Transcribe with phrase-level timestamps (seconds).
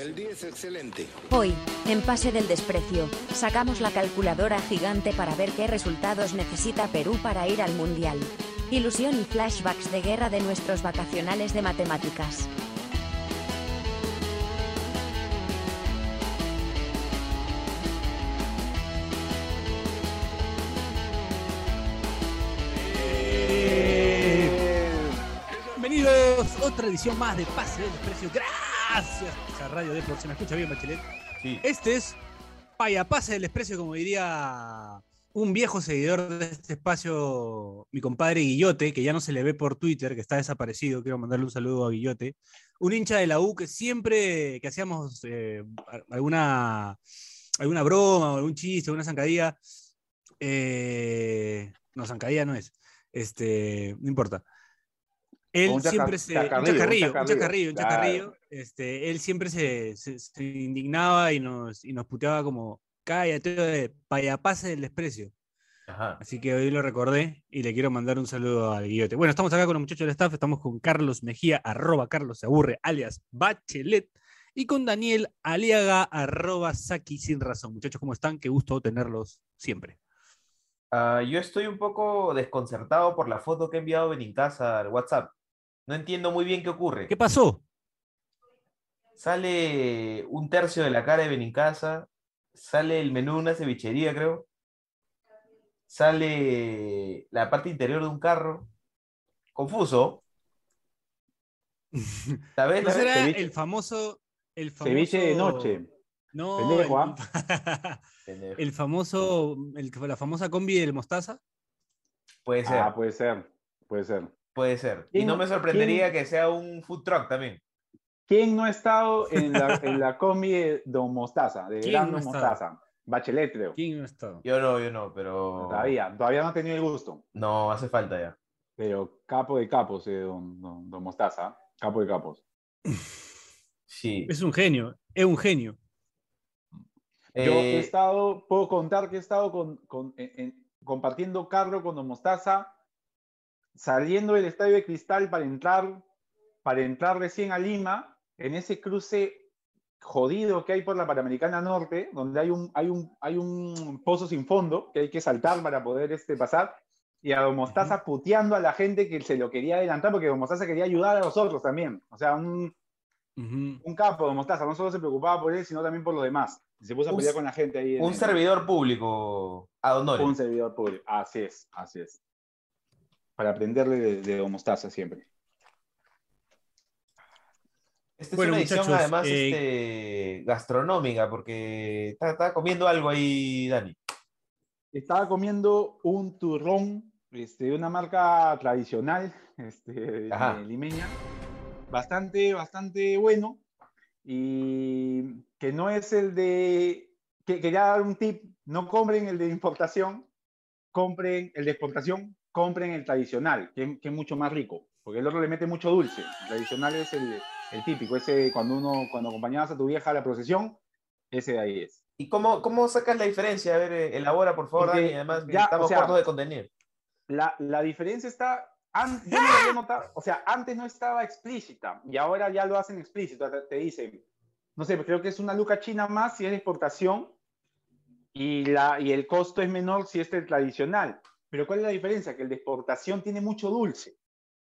[0.00, 1.06] El día es excelente.
[1.28, 1.52] Hoy,
[1.86, 7.46] en Pase del Desprecio, sacamos la calculadora gigante para ver qué resultados necesita Perú para
[7.46, 8.18] ir al Mundial.
[8.70, 12.48] Ilusión y flashbacks de guerra de nuestros vacacionales de matemáticas.
[25.76, 28.30] Bienvenidos, otra edición más de Pase del Desprecio.
[28.92, 29.32] Gracias
[29.62, 30.20] a Radio Depor.
[30.20, 30.98] ¿Se me escucha bien, Bachelet?
[31.40, 31.60] Sí.
[31.62, 32.16] Este es
[32.76, 35.00] Paya Pase del Desprecio, como diría
[35.32, 39.54] un viejo seguidor de este espacio, mi compadre Guillote, que ya no se le ve
[39.54, 41.04] por Twitter, que está desaparecido.
[41.04, 42.34] Quiero mandarle un saludo a Guillote.
[42.80, 45.62] Un hincha de la U que siempre que hacíamos eh,
[46.10, 46.98] alguna,
[47.60, 49.56] alguna broma algún chiste, alguna zancadilla,
[50.40, 52.72] eh, no, zancadilla no es,
[53.12, 54.42] este, no importa.
[55.52, 56.34] Él Un siempre se.
[56.34, 58.36] chacarrillo, un un chacarrillo, un claro.
[58.50, 63.94] Este, él siempre se, se- se indignaba y nos, y nos puteaba como, cállate, de
[64.08, 65.32] payapase del desprecio.
[65.88, 66.18] Ajá.
[66.20, 69.16] Así que hoy lo recordé y le quiero mandar un saludo al guillote.
[69.16, 72.46] Bueno, estamos acá con los muchachos del staff, estamos con Carlos Mejía, arroba Carlos se
[72.46, 74.08] aburre, alias Bachelet,
[74.54, 77.72] y con Daniel Aliaga, arroba Saki sin razón.
[77.72, 78.38] Muchachos, ¿cómo están?
[78.38, 79.98] Qué gusto tenerlos siempre.
[80.92, 85.30] Ah, yo estoy un poco desconcertado por la foto que ha enviado Benincasa al WhatsApp.
[85.86, 87.08] No entiendo muy bien qué ocurre.
[87.08, 87.62] ¿Qué pasó?
[89.14, 92.08] Sale un tercio de la cara de Benincasa,
[92.54, 94.46] sale el menú de una cevichería, creo.
[95.86, 98.68] Sale la parte interior de un carro.
[99.52, 100.22] Confuso.
[102.56, 102.84] ¿La ves?
[102.84, 103.40] ¿No será ceviche.
[103.40, 104.20] el famoso...
[104.54, 104.84] El famoso...
[104.90, 105.86] Ceviche de noche.
[106.32, 108.00] No, Pendejo, el- ¿ah?
[108.26, 108.60] Pendejo.
[108.60, 111.40] el famoso, el, la famosa combi del mostaza.
[112.44, 113.52] Puede ser, Ah, puede ser.
[113.88, 114.28] Puede ser.
[114.60, 115.08] Puede ser.
[115.12, 117.60] Y ¿Quién no me sorprendería que sea un food truck también.
[118.26, 121.68] ¿Quién no ha estado en la, en la combi de Don Mostaza?
[121.68, 122.50] De ¿Quién Gran no ha Don estado?
[122.50, 122.80] Mostaza.
[123.06, 123.74] Bachelet, creo.
[123.74, 124.40] ¿Quién no ha estado?
[124.44, 125.66] Yo no, yo no, pero.
[125.68, 126.14] Todavía.
[126.16, 127.24] Todavía no ha tenido el gusto.
[127.32, 128.38] No, hace falta ya.
[128.76, 131.58] Pero capo de capos, eh, don, don, don Mostaza.
[131.80, 132.44] Capo de capos.
[133.92, 134.24] Sí.
[134.30, 135.76] Es un genio, es un genio.
[137.34, 141.82] Yo Eh, he estado, puedo contar que he estado con, con- en- en- compartiendo carro
[141.82, 142.72] con Don Mostaza,
[143.74, 146.02] saliendo del Estadio de Cristal para entrar,
[146.62, 149.36] para entrar recién a Lima, en ese cruce
[150.00, 154.26] jodido que hay por la Panamericana Norte, donde hay un, hay un, hay un pozo
[154.26, 156.74] sin fondo que hay que saltar para poder este, pasar,
[157.22, 160.38] y a Don Mostaza puteando a la gente que se lo quería adelantar, porque Don
[160.38, 162.02] Mostaza quería ayudar a los otros también.
[162.08, 162.74] O sea, un,
[163.36, 163.80] Ujú.
[163.84, 166.62] un capo Don Mostaza, no solo se preocupaba por él, sino también por los demás.
[166.80, 167.98] Se puso a pelear con la gente ahí.
[168.00, 170.24] un el- servidor público, Adonore.
[170.24, 171.04] un servidor público.
[171.06, 172.22] Así es, así es.
[173.40, 175.26] Para aprenderle de, de siempre.
[178.18, 183.66] Esta Bueno, es una edición además eh, este, gastronómica, porque está, está comiendo algo ahí,
[183.66, 183.96] Dani.
[184.92, 190.28] Estaba comiendo un turrón este, de una marca tradicional este,
[190.66, 191.08] limeña.
[191.90, 193.58] Bastante, bastante bueno.
[194.22, 197.10] Y que no es el de.
[197.46, 200.26] Que, quería dar un tip: no compren el de importación,
[200.92, 204.86] compren el de exportación, compren el tradicional, que, que es mucho más rico.
[205.02, 206.22] Porque el otro le mete mucho dulce.
[206.42, 207.40] El tradicional es el,
[207.72, 210.78] el típico, ese cuando uno, cuando acompañabas a tu vieja a la procesión,
[211.30, 212.04] ese de ahí es.
[212.18, 213.74] ¿Y cómo, cómo sacas la diferencia?
[213.74, 215.14] A ver, eh, elabora, por favor, Porque Dani.
[215.14, 216.68] Además, ya, estamos o sea, cortos de contenido.
[217.28, 222.16] La, la diferencia está, an- yo no notado, o sea, antes no estaba explícita y
[222.18, 224.22] ahora ya lo hacen explícito, te, te dicen,
[224.76, 227.32] no sé, creo que es una luca china más si es de exportación
[228.32, 231.20] y, la, y el costo es menor si es el tradicional.
[231.50, 232.34] Pero ¿cuál es la diferencia?
[232.36, 234.16] Que el de exportación tiene mucho dulce.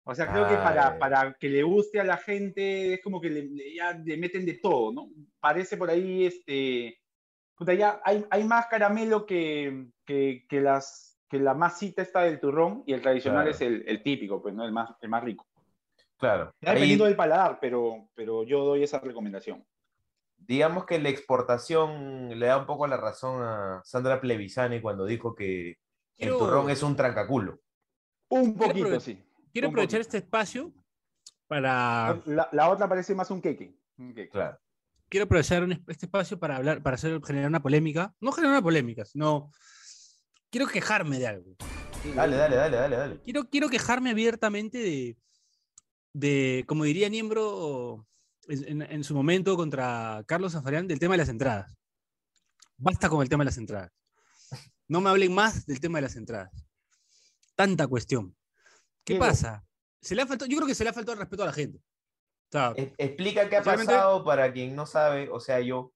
[0.04, 3.20] O sea, creo que Ah, para, para que le guste a la gente es como
[3.20, 5.10] que le, ya le meten de todo, ¿no?
[5.38, 6.98] Parece por ahí, este,
[7.54, 12.40] puta, ya hay, hay más caramelo que, que, que las, que la masita está del
[12.40, 13.50] turrón y el tradicional Claro.
[13.50, 14.64] es el, el típico, pues, ¿no?
[14.64, 15.46] El más, el más rico.
[16.16, 16.52] Claro.
[16.62, 19.62] Ya Ahí, dependiendo del paladar, pero, pero yo doy esa recomendación.
[20.38, 25.34] digamos que la exportación le da un poco la razón a Sandra Plevisani cuando dijo
[25.34, 25.76] que
[26.18, 27.60] el turrón es un trancaculo.
[28.28, 29.22] Un poquito, sí.
[29.52, 30.16] Quiero aprovechar poquito.
[30.16, 30.72] este espacio
[31.46, 32.20] para.
[32.26, 33.74] La, la otra parece más un queque.
[33.96, 34.30] un queque.
[34.30, 34.58] Claro.
[35.08, 38.14] Quiero aprovechar un este espacio para hablar, para hacer, generar una polémica.
[38.20, 39.50] No generar una polémica, sino.
[40.50, 41.56] Quiero quejarme de algo.
[42.14, 43.20] Dale, dale, dale, dale, dale.
[43.22, 45.16] Quiero, quiero quejarme abiertamente de,
[46.12, 48.06] de, como diría Niembro
[48.46, 51.74] en, en- en su momento contra Carlos Zafarian, del tema de las entradas.
[52.76, 53.90] Basta con el tema de las entradas.
[54.88, 56.50] No me hablen más del tema de las entradas.
[57.54, 58.34] Tanta cuestión.
[59.04, 59.64] ¿Qué pasa?
[60.00, 61.52] Se le ha faltado, yo creo que se le ha faltado el respeto a la
[61.52, 61.78] gente.
[61.78, 65.92] O sea, E- Explica qué ha pasado para quien no sabe, o sea, yo,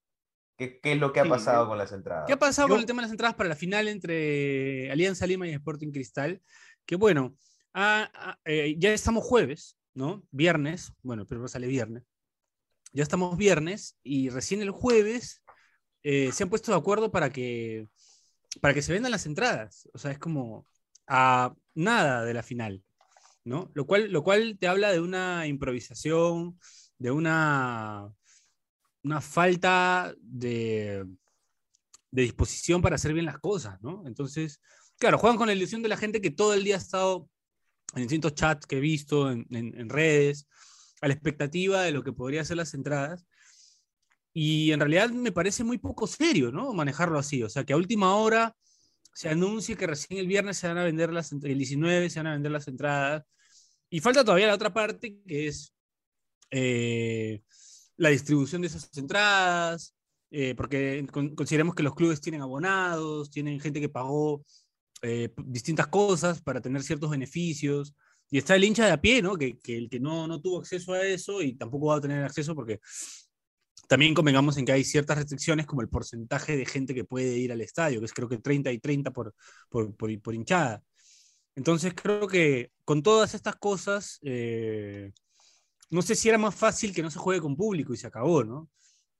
[0.56, 2.24] qué, qué es lo que ha Sí, pasado con las entradas.
[2.26, 5.26] ¿Qué ha pasado Yo- con el tema de las entradas para la final entre Alianza
[5.26, 6.42] Lima y Sporting Cristal?
[6.84, 7.36] Que bueno,
[7.74, 10.22] ah, ah, eh, ya estamos jueves, ¿no?
[10.30, 12.02] Viernes, bueno, pero sale viernes.
[12.92, 15.42] Ya estamos viernes y recién el jueves
[16.02, 17.88] eh, se han puesto de acuerdo para que,
[18.60, 19.88] para que se vendan las entradas.
[19.94, 20.66] O sea, es como
[21.06, 22.82] a nada de la final,
[23.44, 23.70] ¿no?
[23.74, 26.58] Lo cual, lo cual te habla de una improvisación,
[26.98, 28.12] de una,
[29.02, 31.04] una falta de,
[32.10, 34.04] de disposición para hacer bien las cosas, ¿no?
[34.06, 34.60] Entonces,
[34.98, 37.28] claro, juegan con la ilusión de la gente que todo el día ha estado
[37.94, 40.46] en distintos chats que he visto, en, en- redes,
[41.00, 43.26] a la expectativa de lo que podría ser las entradas.
[44.34, 46.72] Y en realidad me parece muy poco serio, ¿no?
[46.72, 47.42] Manejarlo así.
[47.42, 48.54] O sea, que a última hora
[49.14, 52.28] se anuncie que recién el viernes se van a vender las, el 19 se van
[52.28, 53.24] a vender las entradas.
[53.90, 55.74] Y falta todavía la otra parte, que es
[56.50, 57.42] eh,
[57.96, 59.94] la distribución de esas entradas,
[60.30, 64.44] eh, porque con- consideremos que los clubes tienen abonados, tienen gente que pagó
[65.02, 67.94] eh, distintas cosas para tener ciertos beneficios.
[68.30, 69.36] Y está el hincha de a pie, ¿no?
[69.36, 72.24] Que, que el que no, no tuvo acceso a eso y tampoco va a tener
[72.24, 72.80] acceso porque
[73.88, 77.52] también convengamos en que hay ciertas restricciones como el porcentaje de gente que puede ir
[77.52, 79.34] al estadio, que es creo que 30 y 30 por,
[79.68, 80.82] por, por, por hinchada.
[81.54, 85.12] Entonces creo que con todas estas cosas, eh,
[85.90, 88.44] no sé si era más fácil que no se juegue con público y se acabó,
[88.44, 88.70] ¿no?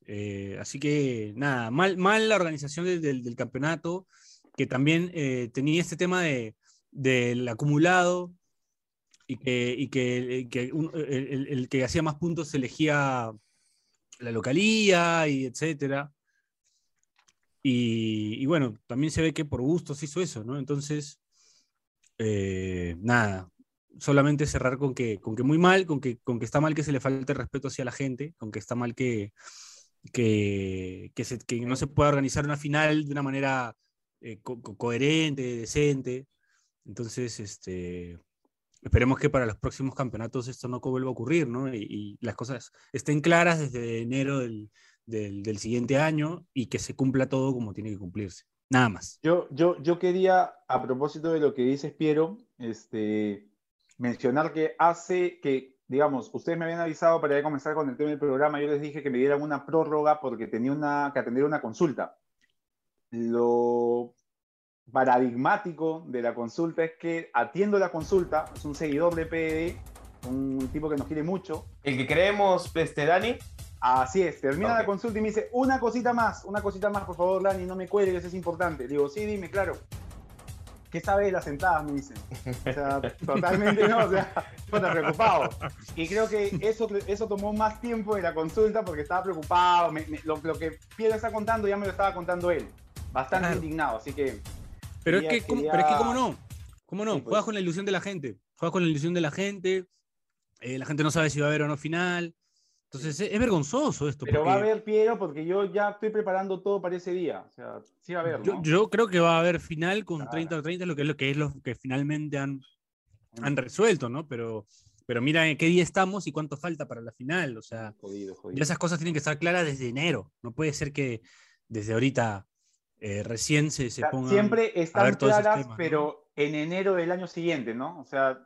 [0.07, 4.07] Eh, así que nada, mal, mal la organización del, del- del campeonato,
[4.57, 6.57] que también eh, tenía este tema de,
[6.91, 8.33] del acumulado
[9.27, 13.33] y que, y que, y que un- el, el- que hacía más puntos elegía
[14.23, 16.13] la localía y etcétera.
[17.63, 20.59] Y, y bueno, también se ve que por gusto se hizo eso, ¿no?
[20.59, 21.21] Entonces,
[22.19, 23.51] eh, nada,
[23.99, 26.83] solamente cerrar con que, con que muy mal, con que, con que está mal que
[26.85, 29.33] se le falte respeto hacia la gente, con que está mal que,
[30.13, 33.77] que, que, se- que no se pueda organizar una final de una manera
[34.21, 36.27] eh, co- coherente, decente.
[36.87, 38.19] Entonces, este,
[38.83, 41.73] esperemos que para los próximos campeonatos esto no vuelva a ocurrir, ¿no?
[41.73, 44.71] Y, y las cosas estén claras desde enero del,
[45.07, 48.45] del- siguiente año y que se cumpla todo como tiene que cumplirse.
[48.69, 49.19] Nada más.
[49.23, 53.49] Yo, yo, yo quería, a propósito de lo que dices, Piero, este,
[53.99, 58.11] mencionar que hace que, digamos, ustedes me habían avisado para ya comenzar con el tema
[58.11, 61.45] del programa, yo les dije que me dieran una prórroga porque tenía una, que atender
[61.45, 62.17] una consulta.
[63.11, 64.15] Lo
[64.93, 69.77] paradigmático de la consulta es que atiendo la consulta, es un seguidor de PD,
[70.29, 73.37] un tipo que nos quiere mucho, El que creemos, este, Dani,
[73.85, 77.17] Así es, termina la consulta y me dice, una cosita más, una cosita más, por
[77.17, 78.87] favor, Dani, no me cuelgues, es importante.
[78.87, 79.77] Digo, sí, dime, claro.
[80.89, 81.83] ¿Qué sabe de las entradas?
[81.83, 82.17] Me dicen.
[82.47, 84.33] O sea, totalmente no, o sea,
[84.71, 85.49] puta, preocupado.
[85.97, 89.91] Y creo que eso, eso tomó más tiempo de la consulta porque estaba preocupado.
[89.91, 92.69] me- me- lo, lo que Piero está contando ya me lo estaba contando él.
[93.11, 93.57] Bastante Claro.
[93.57, 94.41] indignado, así que
[95.05, 96.39] Pero, es que, ¿cómo, quería- pero es que, ¿cómo no?
[96.87, 97.15] ¿Cómo no?
[97.15, 97.29] Sí, pues.
[97.31, 98.37] Juegas con la ilusión de la gente.
[98.57, 99.87] Juegas con la ilusión de la gente.
[100.61, 102.35] eh, la gente no sabe si va a haber o no final.
[102.85, 104.27] Entonces, es, es vergonzoso esto.
[104.27, 107.41] Pero va a porque haber, Piero, porque yo ya estoy preparando todo para ese día.
[107.49, 108.63] O sea, sí va a haber, yo, ¿no?
[108.63, 110.31] yo creo que va a haber final con Claro.
[110.33, 112.61] 30 o 30, lo que es lo que, es lo que finalmente han,
[113.41, 114.29] han resuelto, ¿no?
[114.29, 114.67] Pero,
[115.07, 117.57] pero mira en qué día estamos y cuánto falta para la final.
[117.57, 118.63] O sea, Jodido, jodido.
[118.63, 120.31] esas cosas tienen que estar claras desde enero.
[120.43, 121.23] No puede ser que
[121.69, 122.47] desde ahorita
[123.03, 124.31] eh, recién se, se pongan.
[124.31, 125.77] siempre están ver todos esos claras, temas, ¿no?
[125.77, 128.01] pero en enero del año siguiente, ¿no?
[128.01, 128.39] O sea,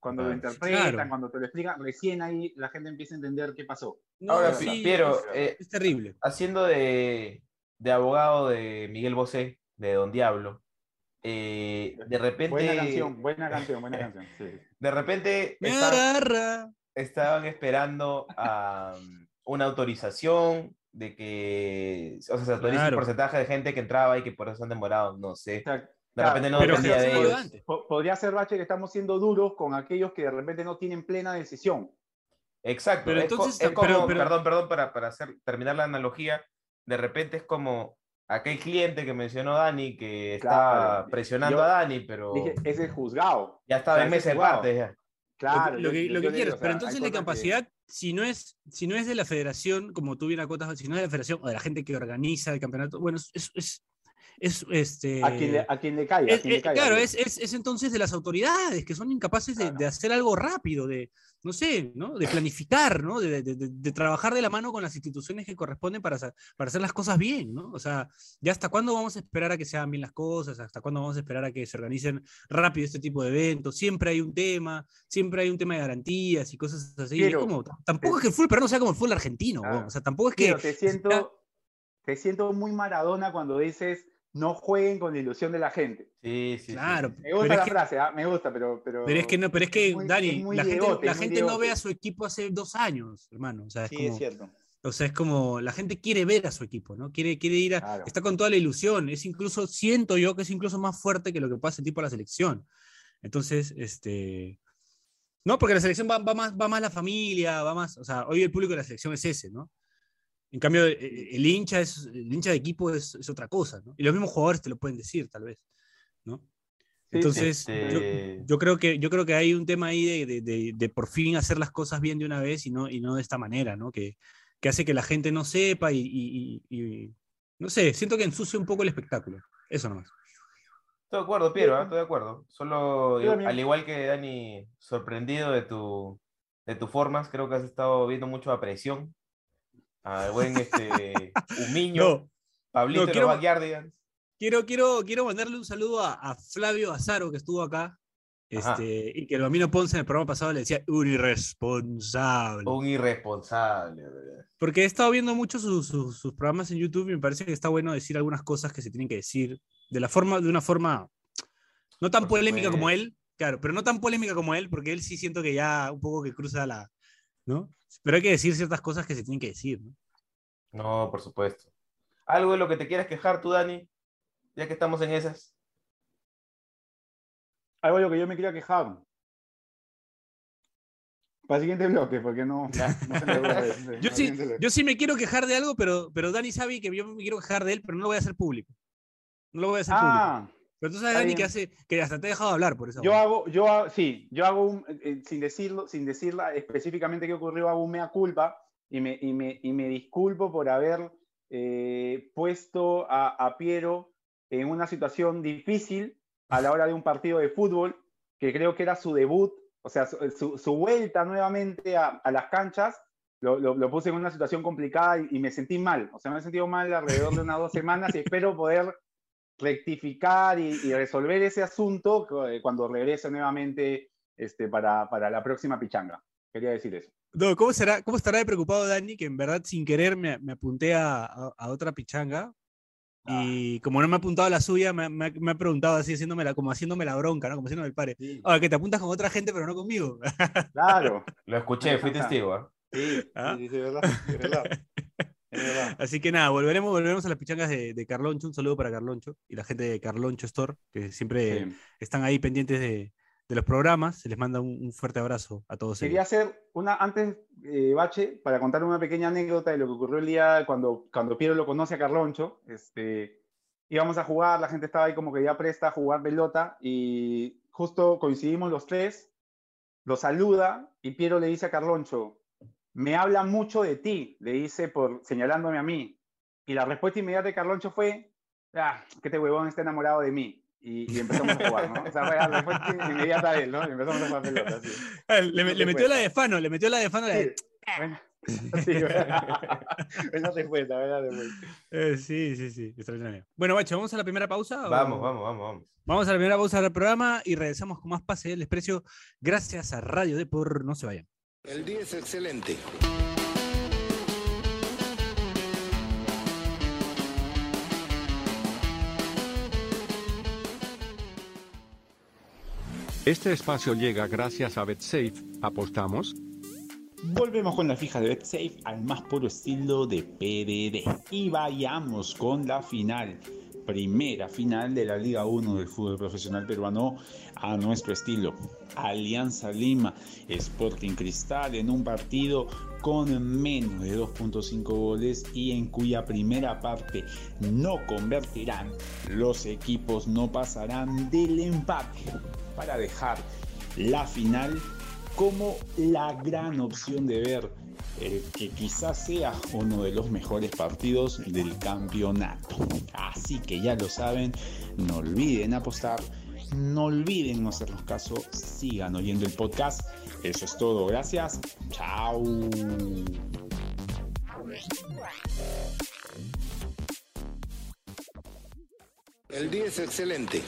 [0.00, 1.08] cuando lo Ah, interpretan, claro.
[1.08, 4.00] cuando te lo explican, recién ahí la gente empieza a entender qué pasó.
[4.20, 6.16] No, Ahora, sí, Piero, es- eh, es terrible.
[6.22, 7.42] haciendo de,
[7.78, 10.62] de abogado de Miguel Bosé, de Don Diablo,
[11.22, 14.26] eh, de repente, Buena canción, buena canción, buena canción.
[14.36, 14.44] sí.
[14.78, 16.70] de repente Me esta- agarra.
[16.94, 18.94] estaban esperando a,
[19.46, 22.96] una autorización de que, o sea, se autoriza Claro.
[22.96, 25.52] un porcentaje de gente que entraba y que por eso han demorado, no sé.
[25.56, 27.64] De claro, repente no Pero dependía de se ellos.
[27.66, 31.04] lo podría ser, Bache, que estamos siendo duros con aquellos que de repente no tienen
[31.04, 31.90] plena decisión.
[32.62, 33.06] Exacto.
[33.06, 35.84] Pero es, co- entonces, es como, pero- pero- perdón, perdón, para, para hacer, terminar la
[35.84, 36.42] analogía,
[36.86, 37.98] de repente es como
[38.28, 41.10] aquel cliente que mencionó Dani que estaba Claro.
[41.10, 43.60] presionando Yo a Dani, pero Dije, es el juzgado.
[43.66, 44.54] ya estaba en ese mesa de juzgado.
[44.54, 44.94] parte ya.
[45.36, 45.74] Claro.
[45.74, 46.32] lo, yo- que, lo que quieras.
[46.32, 49.06] digo, o sea, pero entonces la cosas que- capacidad, si, no es, si no es
[49.06, 51.54] de la federación, como tú bien acotas, si no es de la federación o de
[51.54, 53.82] la gente que organiza el campeonato, bueno, es, es-
[54.38, 55.22] es- es este.
[55.24, 56.32] A quien le, a quien le caiga.
[56.32, 56.80] a es- quien le es- caiga.
[56.82, 59.76] claro, es, es- es entonces de las autoridades que son incapaces de, Claro.
[59.78, 61.10] de hacer algo rápido, de,
[61.42, 62.16] no sé, ¿no?
[62.18, 63.20] De planificar, ¿no?
[63.20, 66.68] De, de- de- trabajar de la mano con las instituciones que corresponden para, hacer- para
[66.68, 67.70] hacer las cosas bien, ¿no?
[67.72, 68.08] O sea,
[68.40, 70.58] ¿ya hasta cuándo vamos a esperar a que se hagan bien las cosas?
[70.58, 73.76] ¿Hasta cuándo vamos a esperar a que se organicen rápido este tipo de eventos?
[73.76, 77.20] Siempre hay un tema, siempre hay un tema de garantías y cosas así.
[77.22, 79.74] es Pero- como, tampoco es que el fútbol peruano sea como el fútbol argentino, Claro.
[79.76, 79.86] weón.
[79.88, 80.46] o sea, tampoco es que...
[80.46, 81.40] Pero te siento,
[82.04, 86.10] te siento muy Maradona cuando dices no jueguen con la ilusión de la gente.
[86.22, 86.72] Sí, sí, sí.
[86.72, 88.10] Claro, Me pero gusta es la que- frase, ¿ah?
[88.12, 89.04] me gusta, pero, pero.
[89.06, 91.40] Pero es que no, pero es que, muy- Dani, es la gente, la es gente
[91.42, 93.64] no ve a su equipo hace dos años, hermano.
[93.64, 94.50] O sea, es Sí, como, es cierto.
[94.82, 97.10] o sea, es como la gente quiere ver a su equipo, ¿no?
[97.12, 97.80] Quiere, quiere ir a.
[97.80, 98.04] Claro.
[98.06, 99.08] Está con toda la ilusión.
[99.08, 102.04] Es incluso, siento yo que es incluso más fuerte que lo que pasa tipo a
[102.04, 102.66] la selección.
[103.22, 104.58] Entonces, este.
[105.44, 107.98] No, porque la selección va, va más, va más la familia, va más.
[107.98, 109.70] O sea, hoy el público de la selección es ese, ¿no?
[110.54, 113.82] En cambio, eh, eh, el hincha, es, el hincha de equipo es, es otra cosa,
[113.84, 113.92] ¿no?
[113.96, 115.58] Y los mismos jugadores te lo pueden decir, tal vez,
[116.24, 116.40] ¿no?
[117.10, 120.40] Entonces, Este- yo, yo creo que, yo creo que hay un tema ahí de, de-
[120.42, 123.16] de- de por fin hacer las cosas bien de una vez y no, y no
[123.16, 123.90] de esta manera, ¿no?
[123.90, 124.16] Que,
[124.60, 127.14] que hace que la gente no sepa y, y- y- y-
[127.58, 129.38] no sé, siento que ensucia un poco el espectáculo.
[129.68, 130.08] Eso nomás.
[131.02, 131.82] Estoy de acuerdo, Piero, ¿eh?
[131.82, 132.44] estoy de acuerdo.
[132.48, 136.20] Solo, al igual que Dani, sorprendido de tu,
[136.64, 139.14] de tus formas, creo que has estado viendo mucho a presión.
[140.04, 141.32] Al buen este,
[141.68, 142.30] Humiño, No,
[142.70, 143.26] Pablito no, quiero-
[144.38, 147.98] quiero, quiero, quiero mandarle un saludo a, a Flavio Azaro, que estuvo acá,
[148.50, 152.64] este, y que el Bambino Ponce en el programa pasado le decía un irresponsable.
[152.70, 154.02] Un irresponsable.
[154.02, 154.46] ¿verdad?
[154.58, 157.52] Porque he estado viendo mucho sus, sus- sus programas en YouTube y me parece que
[157.52, 160.60] está bueno decir algunas cosas que se tienen que decir de la forma, de una
[160.60, 161.08] forma
[162.00, 165.02] no tan Por polémica como él, claro, pero no tan polémica como él, porque él
[165.02, 166.90] sí siento que ya un poco que cruza la,
[167.46, 167.72] ¿no?
[168.02, 169.94] Pero hay que decir ciertas cosas que se tienen que decir, ¿no?
[170.72, 171.70] No, por supuesto.
[172.26, 173.88] ¿Algo de lo que te quieras quejar tú, Dani?
[174.56, 175.54] Ya que estamos en esas.
[177.80, 178.98] Algo de lo que yo me quería quejar.
[181.46, 182.68] Para el siguiente bloque, porque no.
[183.08, 183.26] no se
[183.86, 184.00] me.
[184.00, 187.06] Yo sí, yo sí me quiero quejar de algo, pero, pero Dani sabe que yo
[187.06, 188.72] me quiero quejar de él, pero no lo voy a hacer público.
[189.52, 190.63] No lo voy a hacer público.
[190.84, 193.02] Pero tú sabes, Dani, que, hace, que hasta te he dejado hablar por eso.
[193.02, 197.26] yo hago, yo hago- sí, yo hago un, eh, eh, sin decirlo, sin decirla específicamente
[197.26, 201.10] qué ocurrió, hago un mea culpa y me, y me, y me disculpo por haber
[201.48, 204.12] eh, puesto a, a Piero
[204.50, 207.96] en una situación difícil a la hora de un partido de fútbol,
[208.38, 212.30] que creo que era su debut, o sea, su, su- su vuelta nuevamente a, a
[212.30, 213.00] las canchas,
[213.40, 216.30] lo, lo- lo puse en una situación complicada y, y me sentí mal, o sea,
[216.30, 218.94] me he sentido mal alrededor de unas dos semanas y espero poder
[219.58, 225.78] rectificar y, y resolver ese asunto eh, cuando regrese nuevamente este, para, para la próxima
[225.78, 226.22] pichanga.
[226.52, 227.10] Quería decir eso.
[227.32, 230.52] No, ¿cómo, será, ¿Cómo estará de preocupado Dani que en verdad sin querer me, me
[230.52, 232.52] apunté a, a- a otra pichanga?
[233.26, 233.42] Ah.
[233.44, 235.96] Y como no me ha apuntado a la suya, me, me ha- me ha preguntado
[235.96, 237.56] así, haciéndome la, como haciéndome la bronca, ¿no?
[237.56, 238.16] Como haciéndome el pare.
[238.44, 240.20] Ahora que te apuntas con otra gente, pero no conmigo.
[240.72, 241.24] Claro.
[241.46, 242.52] Lo escuché, fui testigo.
[242.52, 242.70] ¿ah?
[242.92, 243.54] Sí, ¿Ah?
[243.58, 244.02] sí, sí, es verdad.
[244.28, 244.64] Es verdad.
[245.98, 248.46] Así que nada, volveremos, volveremos a las pichangas de, de Carloncho.
[248.48, 251.76] Un saludo para Carloncho y la gente de Carloncho Store, que siempre Sí.
[252.00, 253.12] están ahí pendientes de,
[253.48, 254.18] de los programas.
[254.18, 256.32] Se les manda un, un fuerte abrazo a todos Quería ellos.
[256.32, 260.26] hacer una, antes, eh, Bache, para contar una pequeña anécdota de lo que ocurrió el
[260.26, 262.60] día cuando, cuando Piero lo conoce a Carloncho.
[262.66, 263.42] Este,
[263.88, 267.60] íbamos a jugar, la gente estaba ahí como que ya presta a jugar pelota y
[267.70, 269.30] justo coincidimos los tres,
[270.04, 272.38] lo saluda y Piero le dice a Carloncho,
[272.94, 276.18] me habla mucho de ti, le dice por señalándome a mí.
[276.66, 278.32] Y la respuesta inmediata de Carloncho fue,
[278.74, 280.60] ah, que este huevón está enamorado de mí.
[280.80, 282.02] Y, y empezamos a jugar, ¿no?
[282.08, 283.86] O sea, fue la respuesta inmediata de él, ¿no?
[283.88, 284.80] Y empezamos a jugar pelota.
[284.82, 284.90] sí.
[285.28, 286.16] Ah, le, le metió la cuesta.
[286.22, 287.26] de Fano, le metió la de Fano.
[287.28, 287.64] la de- Sí,
[287.98, 288.18] bueno,
[288.84, 288.92] sí,
[290.30, 291.66] buena respuesta, buena respuesta.
[291.90, 293.46] Eh, sí, sí, sí, extraordinario.
[293.56, 294.86] Bueno, Bacho, ¿vamos a la primera pausa?
[294.86, 295.84] o- Vamos, vamos, vamos, vamos.
[296.04, 299.02] Vamos a la primera pausa del programa y regresamos con más pase del desprecio
[299.40, 300.84] gracias a Radio Depor.
[300.84, 301.26] No se vayan.
[301.66, 302.76] El día es excelente.
[313.24, 315.32] Este espacio llega gracias a BetSafe.
[315.62, 316.34] ¿Apostamos?
[317.22, 321.24] Volvemos con la fija de BetSafe al más puro estilo de PDD.
[321.30, 323.40] Y vayamos con la final.
[323.86, 327.16] Primera final de la Liga 1 del fútbol profesional peruano
[327.56, 328.54] a nuestro estilo.
[328.96, 330.14] Alianza Lima,
[330.48, 332.66] Sporting Cristal en un partido
[333.02, 337.24] con menos de 2.5 goles y en cuya primera parte
[337.60, 338.90] no convertirán.
[339.28, 342.24] Los equipos no pasarán del empate
[342.76, 343.38] para dejar
[343.96, 344.80] la final
[345.36, 347.83] como la gran opción de ver
[348.20, 352.86] el que quizás sea uno de los mejores partidos del campeonato.
[353.12, 354.52] Así que ya lo saben,
[354.96, 356.20] no olviden apostar,
[356.76, 360.02] no olviden no hacernos caso, sigan oyendo el podcast.
[360.42, 361.60] Eso es todo, gracias,
[361.90, 362.42] chao.
[369.48, 370.62] El día es excelente.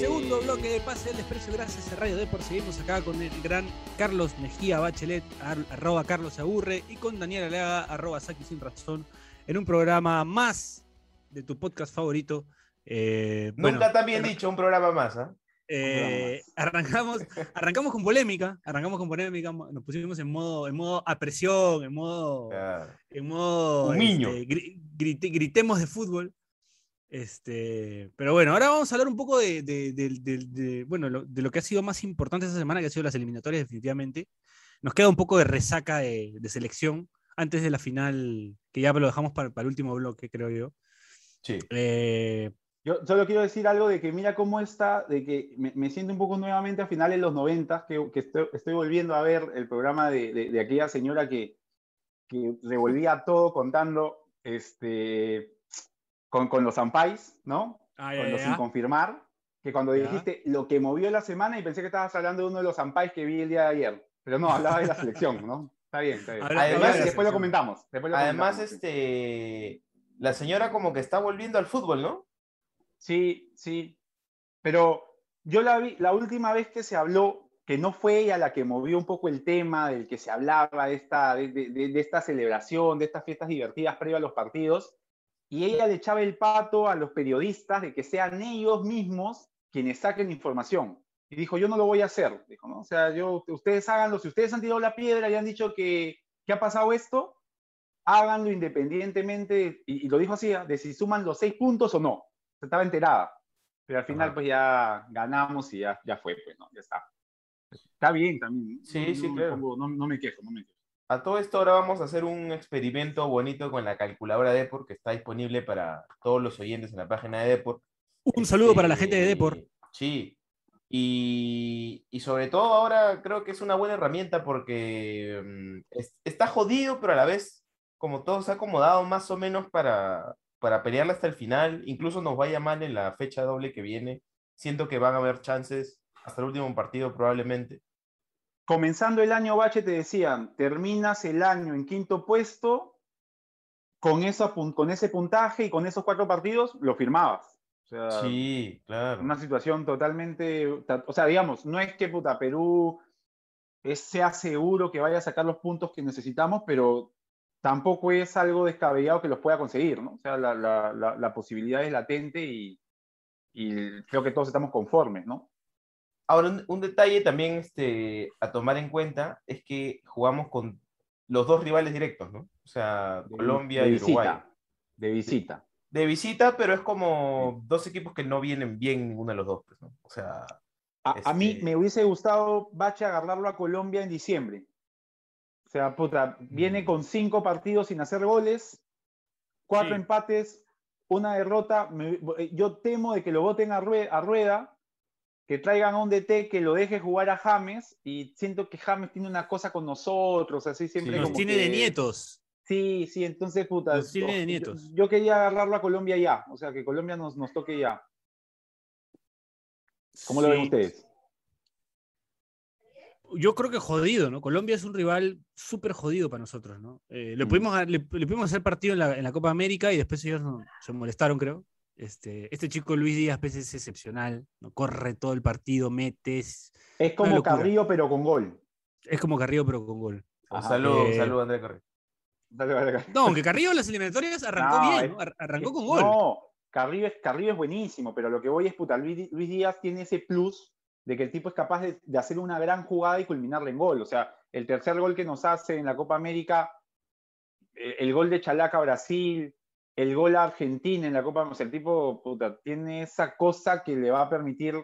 [0.00, 2.42] Segundo bloque de pase del desprecio gracias a Radio Depor.
[2.42, 7.44] Seguimos acá con el gran Carlos Mejía Bachelet, ar- arroba Carlos aburre, y con Daniel
[7.44, 9.04] Aleaga, arroba Saki sin razón,
[9.46, 10.84] en un programa más
[11.30, 12.44] de tu podcast favorito.
[12.86, 15.34] Eh, bueno, Nunca tan bien dicho un programa más, ¿ah?
[15.68, 17.18] eh, arrancamos,
[17.54, 22.48] arrancamos con polémica, arrancamos con polémica, nos pusimos en modo, en modo apresión, en modo
[23.10, 24.28] en modo Un niño.
[24.30, 26.32] este, gri- grite- gritemos de fútbol.
[27.10, 31.24] Este, pero bueno, ahora vamos a hablar un poco de, de- de- de- bueno, lo,
[31.24, 34.28] de lo que ha sido más importante esta semana, que ha sido las eliminatorias, definitivamente.
[34.82, 39.06] Nos queda un poco de resaca de, selección antes de la final, que ya lo
[39.06, 40.72] dejamos para, para el último bloque, creo yo.
[41.42, 41.58] Sí.
[41.70, 42.50] Eh,
[42.84, 46.12] Yo solo quiero decir algo de que mira cómo está, de que me, me siento
[46.12, 49.50] un poco nuevamente a finales de los 90, que, que estoy, estoy volviendo a ver
[49.54, 51.56] el programa de aquella señora que,
[52.28, 55.57] que revolvía todo contando este,
[56.28, 57.80] con, con los Ampais, ¿no?
[57.96, 58.46] ah, Con ya, los ya.
[58.46, 59.22] sin confirmar,
[59.62, 60.04] que cuando Ya.
[60.04, 62.78] dijiste lo que movió la semana y pensé que estabas hablando de uno de los
[62.78, 65.70] Ampais que vi el día de ayer, pero no, hablaba de la selección, ¿no?
[65.84, 66.44] Está bien, está bien.
[66.44, 67.86] Además, Después- de la después lo comentamos.
[67.90, 69.82] después lo Además, comentamos, este,
[70.18, 72.26] la señora como que está volviendo al fútbol, ¿no?
[72.98, 73.98] Sí, sí.
[74.60, 75.02] Pero
[75.44, 78.64] yo la vi, la última vez que se habló, que no fue ella la que
[78.64, 82.00] movió un poco el tema del que se hablaba de esta, de, de- de- de
[82.00, 84.94] esta celebración, de estas fiestas divertidas previo a los partidos,
[85.48, 89.98] y ella le echaba el pato a los periodistas de que sean ellos mismos quienes
[89.98, 91.02] saquen información.
[91.30, 92.44] Y dijo, yo no lo voy a hacer.
[92.48, 92.80] Dijo, ¿no?
[92.80, 94.18] O sea, yo, ustedes háganlo.
[94.18, 97.34] Si ustedes han tirado la piedra y han dicho que, que ha pasado esto,
[98.06, 102.24] háganlo independientemente, y, y lo dijo así, de si suman los seis puntos o no.
[102.58, 103.30] Se estaba enterada.
[103.86, 104.34] Pero al final, Ajá.
[104.34, 106.68] pues ya ganamos y ya, ya fue, pues, ¿no?
[106.72, 107.04] Ya está.
[107.70, 108.84] Está bien también.
[108.84, 109.56] Sí, No- sí, no claro.
[109.56, 110.77] no, no me quejo, no me quejo.
[111.10, 114.92] A todo esto ahora vamos a hacer un experimento bonito con la calculadora Depor que
[114.92, 117.80] está disponible para todos los oyentes en la página de Depor.
[118.24, 119.58] Un saludo para la gente de Este, Depor.
[119.92, 120.36] Sí.
[120.90, 126.46] Y, y sobre todo ahora creo que es una buena herramienta porque mm, es- está
[126.46, 127.64] jodido, pero a la vez,
[127.98, 132.20] como todo se ha acomodado más o menos para, para pelearla hasta el final, incluso
[132.20, 134.22] nos vaya mal en la fecha doble que viene.
[134.56, 137.80] Siento que van a haber chances hasta el último partido probablemente.
[138.68, 143.00] Comenzando el año, Bache, te decían, terminas el año en quinto puesto,
[143.98, 147.58] con, esa, con ese puntaje y con esos cuatro partidos, lo firmabas.
[147.86, 149.22] O sea, Sí, claro.
[149.22, 153.00] una situación totalmente, o sea, digamos, no es que puta Perú
[153.82, 157.14] es- sea seguro que vaya a sacar los puntos que necesitamos, pero
[157.62, 160.10] tampoco es algo descabellado que los pueda conseguir, ¿no?
[160.16, 162.78] O sea, la, la- la- la posibilidad es latente y,
[163.54, 165.48] y creo que todos estamos conformes, ¿no?
[166.28, 170.80] Ahora, un, un detalle también este, a tomar en cuenta es que jugamos con
[171.26, 172.40] los dos rivales directos, ¿no?
[172.62, 174.38] O sea, De- Colombia de y Uruguay.
[174.96, 175.64] De visita.
[175.90, 179.64] De visita, pero es como dos equipos que no vienen bien ninguno de los dos,
[179.66, 179.92] pues, ¿no?
[180.02, 180.44] O sea,
[181.04, 184.66] A, a mí Este- me hubiese gustado, Bache, agarrarlo a Colombia en diciembre.
[185.66, 186.84] O sea, puta, viene Mm.
[186.84, 188.82] con cinco partidos sin hacer goles,
[189.66, 190.00] cuatro Sí.
[190.02, 190.66] empates,
[191.08, 191.88] una derrota.
[191.90, 194.76] Me- eh, yo temo de que lo voten a Rueda,
[195.48, 199.10] que traigan a un DT que lo deje jugar a James, y siento que James
[199.10, 201.18] tiene una cosa con nosotros, así siempre Sí.
[201.20, 202.42] Nos como tiene que- de nietos.
[202.64, 203.96] Sí, sí, entonces, puta.
[203.96, 204.90] Nos tiene de yo- nietos.
[204.92, 208.02] Yo, quería agarrarlo a Colombia ya, o sea, que Colombia nos, nos toque ya.
[210.26, 211.06] ¿Cómo lo ven ustedes?
[213.36, 214.40] Yo creo que jodido, ¿no?
[214.40, 217.02] Colombia es un rival súper jodido para nosotros, ¿no?
[217.08, 217.48] Eh, le, Mm.
[217.48, 220.40] pudimos, le, le pudimos hacer partido en la, en la Copa América y después ellos
[220.40, 221.64] no- se molestaron, creo.
[221.98, 224.70] Este, este chico Luis Díaz pues, es excepcional, ¿no?
[224.70, 226.72] corre todo el partido, metes.
[226.98, 227.42] Es como.
[227.42, 228.60] Carrillo, pero con gol.
[229.04, 230.24] Es como Carrillo, pero con gol.
[230.50, 231.80] un saludo, un Eh, saludo, André Correa.
[232.50, 233.04] Dale, dale, dale.
[233.12, 235.20] No, aunque Carrillo en las eliminatorias arrancó No, bien, es- ¿no?
[235.20, 236.00] Ar- arrancó con gol.
[236.00, 236.38] No,
[236.70, 240.20] Carrillo es, Carrillo es buenísimo, pero lo que voy es, puta, Luis, Díaz tiene ese
[240.20, 240.72] plus
[241.04, 243.78] de que el tipo es capaz de, de hacer una gran jugada y culminarla en
[243.78, 244.00] gol.
[244.02, 246.70] O sea, el tercer gol que nos hace en la Copa América,
[247.74, 249.52] eh, el gol de Chalaca a Brasil,
[249.98, 253.82] el gol a Argentina en la Copa, o sea, el tipo, puta, tiene esa cosa
[253.82, 254.76] que le va a permitir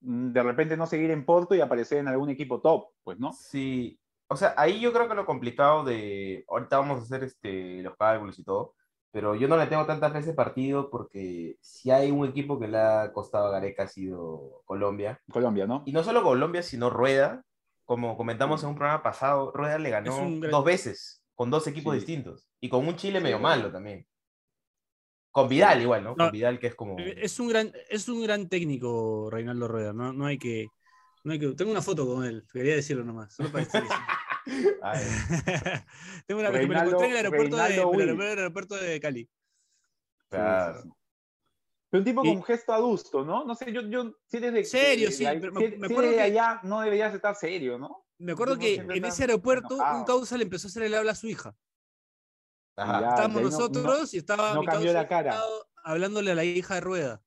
[0.00, 3.32] mm, de repente no seguir en Porto y aparecer en algún equipo top, pues, ¿no?
[3.32, 3.98] Sí,
[4.28, 7.94] o sea, ahí yo creo que lo complicado de, ahorita vamos a hacer este, los
[7.96, 8.74] cálculos y todo,
[9.10, 12.58] pero yo no le tengo tanta fe a ese partido porque si hay un equipo
[12.58, 15.20] que le ha costado a Gareca ha sido Colombia.
[15.30, 15.82] Colombia, ¿no?
[15.86, 17.44] Y no solo Colombia, sino Rueda.
[17.84, 21.92] Como comentamos en un programa pasado, Rueda le ganó gran- dos veces con dos equipos
[21.92, 21.98] Sí.
[22.00, 24.06] distintos y con un Chile medio malo también.
[25.34, 26.10] Con Vidal igual, ¿no?
[26.10, 26.96] No, Con Vidal que es como...
[26.96, 29.92] Eh, Es un gran, es un gran técnico, Reinaldo Rueda.
[29.92, 30.68] No, no hay que.
[31.24, 31.48] No hay que.
[31.54, 33.34] Tengo una foto con él, quería decirlo nomás.
[33.34, 33.82] Solo para decir
[36.26, 39.00] Tengo una que me Reinaldo- encontré en el aeropuerto, de, Reinaldo en el aeropuerto de
[39.00, 39.28] Cali.
[40.30, 40.74] claro.
[40.74, 40.94] Sí, sí, sí.
[41.90, 43.44] Pero un tipo Y- con gesto adusto, ¿no?
[43.44, 46.10] No sé, yo, yo si eres de, Serio, sí, ahí- pero me- si- me acuerdo
[46.10, 48.04] de que- allá no deberías estar serio, ¿no?
[48.18, 49.98] Me acuerdo que en ese aeropuerto enojado.
[49.98, 51.56] un causa le empezó a hacer el habla a su hija.
[52.76, 53.00] Ajá.
[53.00, 55.32] Ya, Estábamos no- nosotros y estaba no mi cambió causa la cara.
[55.32, 57.22] sentado hablándole a la hija de Rueda.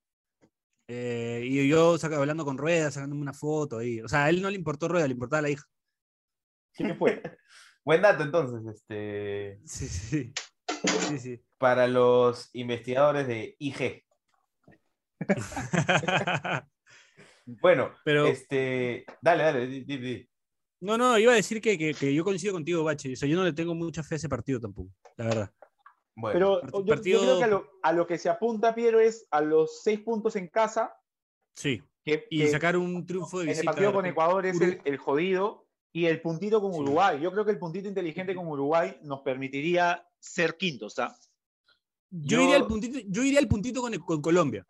[0.88, 4.00] Eh, y yo saca- hablando con Rueda, sacándome una foto ahí.
[4.00, 5.64] O sea, a él no le importó Rueda, le importaba la hija.
[6.74, 7.22] ¿Quién fue?
[7.84, 10.32] Buen dato entonces, este, Sí, sí.
[11.08, 11.42] Sí, sí.
[11.58, 14.04] para los investigadores de IG.
[17.46, 20.30] Bueno, Pero- este, dale, dale, di, di, di.
[20.80, 23.12] No, no, iba a decir que, que- que yo coincido contigo, Bache.
[23.12, 25.52] O sea, yo no le tengo mucha fe a ese partido tampoco, la verdad.
[26.14, 29.26] Bueno, Pero Part- yo, creo que a lo, a lo que se apunta, Piero, es
[29.30, 30.92] a los seis puntos en casa.
[31.54, 31.82] Sí.
[32.04, 33.70] Que, Y que sacar un triunfo de en el visita.
[33.72, 35.66] partido con Ecuador es el, jodido.
[35.92, 36.80] Y el puntito con Sí.
[36.80, 37.18] Uruguay.
[37.20, 40.98] Yo creo que el puntito inteligente con Uruguay nos permitiría ser quintos.
[40.98, 41.16] ¿ah?
[42.10, 44.66] Yo, Yo- iría al puntito, yo iría al puntito con, con Colombia.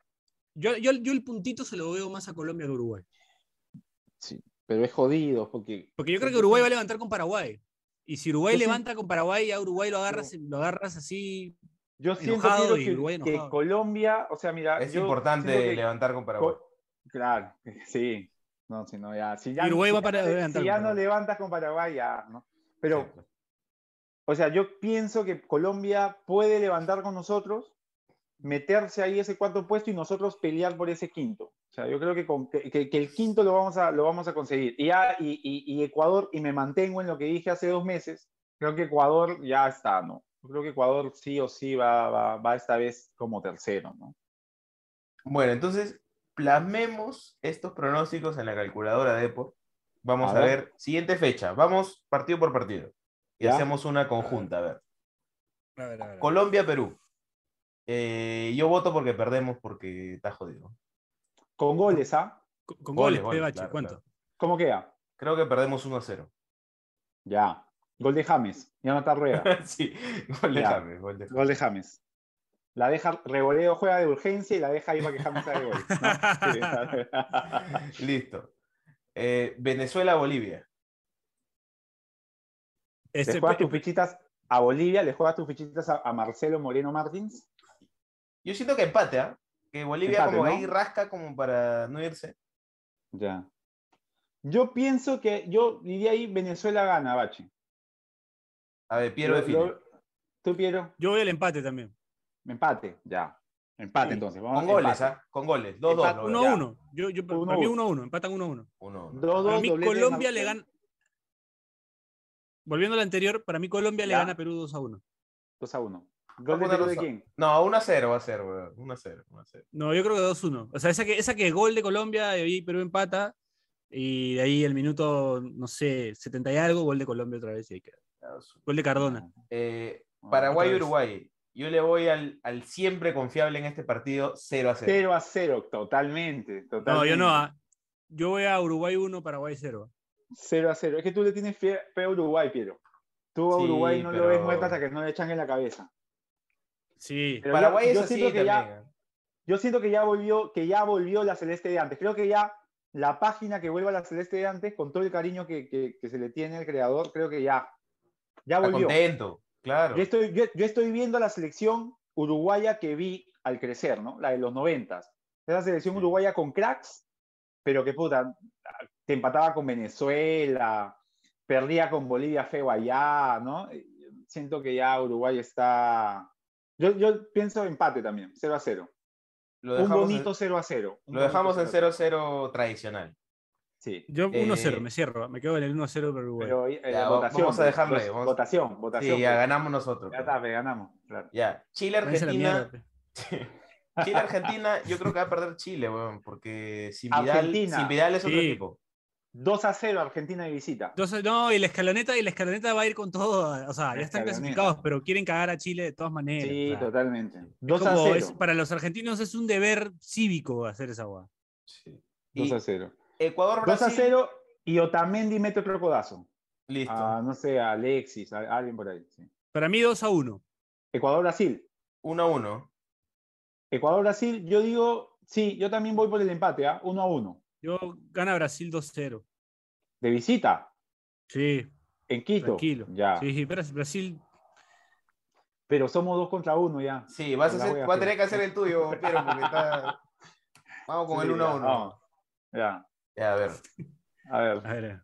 [0.54, 3.02] Yo, yo, yo el puntito se lo veo más a Colombia que a Uruguay.
[4.18, 4.38] Sí,
[4.68, 5.90] pero es jodido porque.
[5.96, 7.58] Porque yo creo que Uruguay va a levantar con Paraguay.
[8.04, 11.56] Y si Uruguay Yo sí- levanta con Paraguay, ya Uruguay lo agarras, lo agarras así.
[11.98, 13.38] Yo siento enojado Piero, y que, Uruguay que.
[13.48, 14.78] Colombia, o sea, mira.
[14.78, 16.54] es yo importante que levantar con Paraguay.
[17.08, 17.54] Claro,
[17.86, 18.30] sí.
[18.68, 19.38] No, si no, ya.
[19.38, 22.46] Si ya, Uruguay si va para levantar si ya no levantas con Paraguay, ya, ¿no?
[22.78, 23.10] Pero,
[24.26, 27.74] o sea, yo pienso que Colombia puede levantar con nosotros,
[28.38, 31.54] meterse ahí ese cuarto puesto y nosotros pelear por ese quinto.
[31.78, 34.34] O sea, yo creo que, con- que, el quinto lo vamos a, lo vamos a
[34.34, 34.74] conseguir.
[34.78, 37.84] Y, ya, y, y- y Ecuador, y me mantengo en lo que dije hace dos
[37.84, 40.24] meses, creo que Ecuador ya está, ¿no?
[40.42, 44.12] Yo creo que Ecuador sí o sí va, va, va esta vez como tercero, ¿no?
[45.22, 46.00] Bueno, entonces
[46.34, 49.54] plasmemos estos pronósticos en la calculadora de Depor.
[50.02, 50.58] Vamos A a, ver.
[50.64, 50.72] ver.
[50.78, 51.52] siguiente fecha.
[51.52, 52.90] Vamos partido por partido.
[53.38, 53.54] Y Ya.
[53.54, 54.82] hacemos una conjunta, a ver.
[55.76, 56.18] A ver, a ver.
[56.18, 56.98] Colombia-Perú.
[57.86, 60.72] Eh, yo voto porque perdemos porque está jodido.
[61.58, 62.40] Con goles, ¿ah?
[62.64, 63.88] Con, con Goles, goles, claro, ¿cuánto?
[63.96, 64.04] claro.
[64.36, 64.94] ¿Cómo queda?
[65.16, 66.30] Creo que perdemos 1-0.
[67.24, 67.66] Ya.
[67.98, 68.72] Gol de James.
[68.80, 69.42] Ya no está rueda.
[69.66, 69.92] sí,
[70.40, 70.62] gol de.
[70.64, 71.32] James, gol de James.
[71.36, 72.00] Gol de James.
[72.74, 75.74] La deja, Reboleo juega de urgencia y la deja ahí para que James haga gol.
[75.74, 75.80] ¿no?
[77.96, 77.98] Sí.
[78.06, 78.54] Listo.
[79.16, 80.64] Eh, Venezuela-Bolivia.
[83.12, 84.16] Le Este, juegas pe- tus fichitas
[84.48, 87.50] a Bolivia, le juegas tus fichitas a, a Marcelo Moreno Martins.
[88.44, 89.36] Yo siento que empate, ¿ah?
[89.72, 90.54] Que Bolivia Empate, como ¿no?
[90.56, 92.36] ahí rasca como para no irse.
[93.12, 93.46] Ya.
[94.42, 97.50] Yo pienso que yo diría ahí Venezuela gana, Bachi.
[98.90, 99.74] A ver, Piero define.
[100.42, 100.94] ¿Tú, Piero?
[100.98, 101.94] Yo voy al empate también.
[102.46, 103.38] Empate, ya.
[103.76, 104.40] Empate Sí, entonces.
[104.42, 105.04] Vamos, Con goles, empate.
[105.20, 105.24] ¿ah?
[105.30, 105.80] Con goles.
[105.80, 105.90] 2-2.
[105.92, 106.48] Empate, lo Uno veo.
[106.48, 106.54] a ya.
[106.56, 106.78] uno.
[106.92, 108.02] Yo, yo, Uno para mí a uno a uno.
[108.02, 108.68] Empatan uno a uno.
[108.78, 109.20] Uno, uno.
[109.20, 110.66] Dos, Para dos, mí Colombia le gana.
[112.64, 114.18] Volviendo al anterior, para mí Colombia le Ya.
[114.18, 115.02] gana a Perú 2 a 1.
[115.60, 116.08] 2 a 1.
[116.38, 117.24] A ¿Gol de de a- quién?
[117.36, 118.72] No, 1-0 va a ser, weón.
[118.76, 119.24] 1-0.
[119.30, 119.64] 1-0.
[119.72, 120.68] No, yo creo que 2-1.
[120.72, 123.34] O sea, esa que, esa que gol de Colombia, ahí Perú empata.
[123.90, 127.70] Y de ahí el minuto, no sé, 70 y algo, gol de Colombia otra vez.
[127.70, 127.96] Y ahí queda.
[128.64, 129.28] Gol de Cardona.
[129.50, 131.30] Eh, Ah, Paraguay-Uruguay.
[131.54, 134.86] Yo le voy al, al siempre confiable en este partido 0 a 0.
[134.92, 136.62] 0 a 0, totalmente.
[136.62, 136.92] totalmente.
[136.92, 137.28] No, yo no.
[137.30, 137.54] ah.
[138.08, 139.90] Yo voy a Uruguay 1, Paraguay 0.
[140.34, 140.98] 0 a 0.
[140.98, 142.80] Es que tú le tienes fe, fe a Uruguay, Piero.
[143.32, 145.38] Tú a Sí, Uruguay no lo pero- ves muerto hasta que no le echan en
[145.38, 145.90] la cabeza.
[146.98, 147.40] Sí.
[147.42, 148.82] Pero Paraguay yo, es así siento que ya, ¿eh?
[149.46, 151.98] yo siento que ya volvió, que ya volvió la celeste de antes.
[151.98, 152.54] Creo que ya
[152.92, 155.98] la página que vuelva a la celeste de antes, con todo el cariño que, que-
[156.00, 157.68] que se le tiene al creador, creo que ya,
[158.44, 158.86] ya Está volvió.
[158.88, 159.96] contento, claro.
[159.96, 164.18] Yo estoy, yo, yo estoy viendo la selección uruguaya que vi al crecer, ¿no?
[164.20, 165.12] La de los noventas.
[165.46, 165.98] Esa selección Sí.
[165.98, 167.06] uruguaya con cracks,
[167.62, 168.36] pero que puta,
[169.04, 170.96] te empataba con Venezuela,
[171.46, 173.68] perdía con Bolivia feo allá, ¿no?
[174.26, 176.30] Siento que ya Uruguay está.
[176.78, 178.88] Yo, yo pienso empate también, 0 a 0.
[179.62, 181.00] Lo Un bonito en, 0 a 0.
[181.06, 183.16] un lo dejamos en bonito 0 a 0-0 tradicional.
[183.80, 184.04] Sí.
[184.08, 185.28] Yo 1-0, Eh, me cierro.
[185.28, 186.46] Me quedo en el 1-0 para Uruguay.
[186.48, 187.42] Pero eh, Ya, votación.
[187.42, 189.16] vamos a dejarlo pues, ahí, vamos- Votación, votación.
[189.16, 189.38] Sí, ya pues.
[189.38, 190.12] ganamos nosotros.
[190.12, 190.90] Ya está, pues, ganamos.
[191.06, 191.28] Claro.
[191.32, 192.52] Ya, Váyanse a la Chile-Argentina.
[192.52, 192.82] mierda, pe.
[194.04, 197.76] Chile-Argentina, yo creo que va a perder Chile, weón, porque sin Vidal, Argentina.
[197.78, 198.46] sin Vidal es otro Sí.
[198.50, 198.78] equipo.
[199.32, 200.94] 2 a 0 Argentina de visita.
[201.24, 203.68] No, y la escaloneta, y la escaloneta va a ir con todo.
[203.68, 204.24] O sea, La ya están escaloneta.
[204.24, 206.48] clasificados, pero quieren cagar a Chile de todas maneras.
[206.48, 207.38] Sí, o sea, totalmente.
[207.38, 208.14] es 2 a como- 0.
[208.16, 211.28] es- para los argentinos es un deber cívico hacer esa agua.
[211.64, 212.02] Sí.
[212.34, 212.92] 2 Y a 0.
[213.18, 214.04] Ecuador, 2 a Brasil.
[214.06, 214.30] 0
[214.64, 216.26] y Otamendi mete otro codazo.
[216.68, 216.92] Listo.
[216.92, 219.04] A, no sé, a Alexis, a alguien por ahí.
[219.10, 219.28] sí.
[219.52, 220.42] Para mí 2 a 1.
[220.92, 221.66] Ecuador-Brasil.
[222.02, 222.70] 1 a 1.
[223.70, 226.80] Ecuador-Brasil, yo digo, sí, yo también voy por el empate, ¿ah?
[226.82, 227.42] 1 a 1.
[227.60, 227.78] Yo
[228.12, 229.24] gana Brasil 2-0.
[230.00, 230.72] De visita,
[231.28, 231.68] Sí,
[232.08, 232.46] en Quito.
[232.46, 232.86] tranquilo.
[232.90, 233.18] Ya.
[233.20, 234.20] Sí, Bras- Brasil.
[235.66, 237.04] Pero somos 2 contra 1 ya.
[237.08, 240.00] Sí, vas a, hacer, a vas a tener que hacer el tuyo, Piero, porque está.
[240.88, 241.66] Vamos con Sí, el 1 a ya, 1.
[241.66, 241.94] vamos.
[242.52, 242.86] Ya.
[243.16, 243.50] Ya, a ver.
[244.30, 244.66] A ver.
[244.66, 245.02] A ver.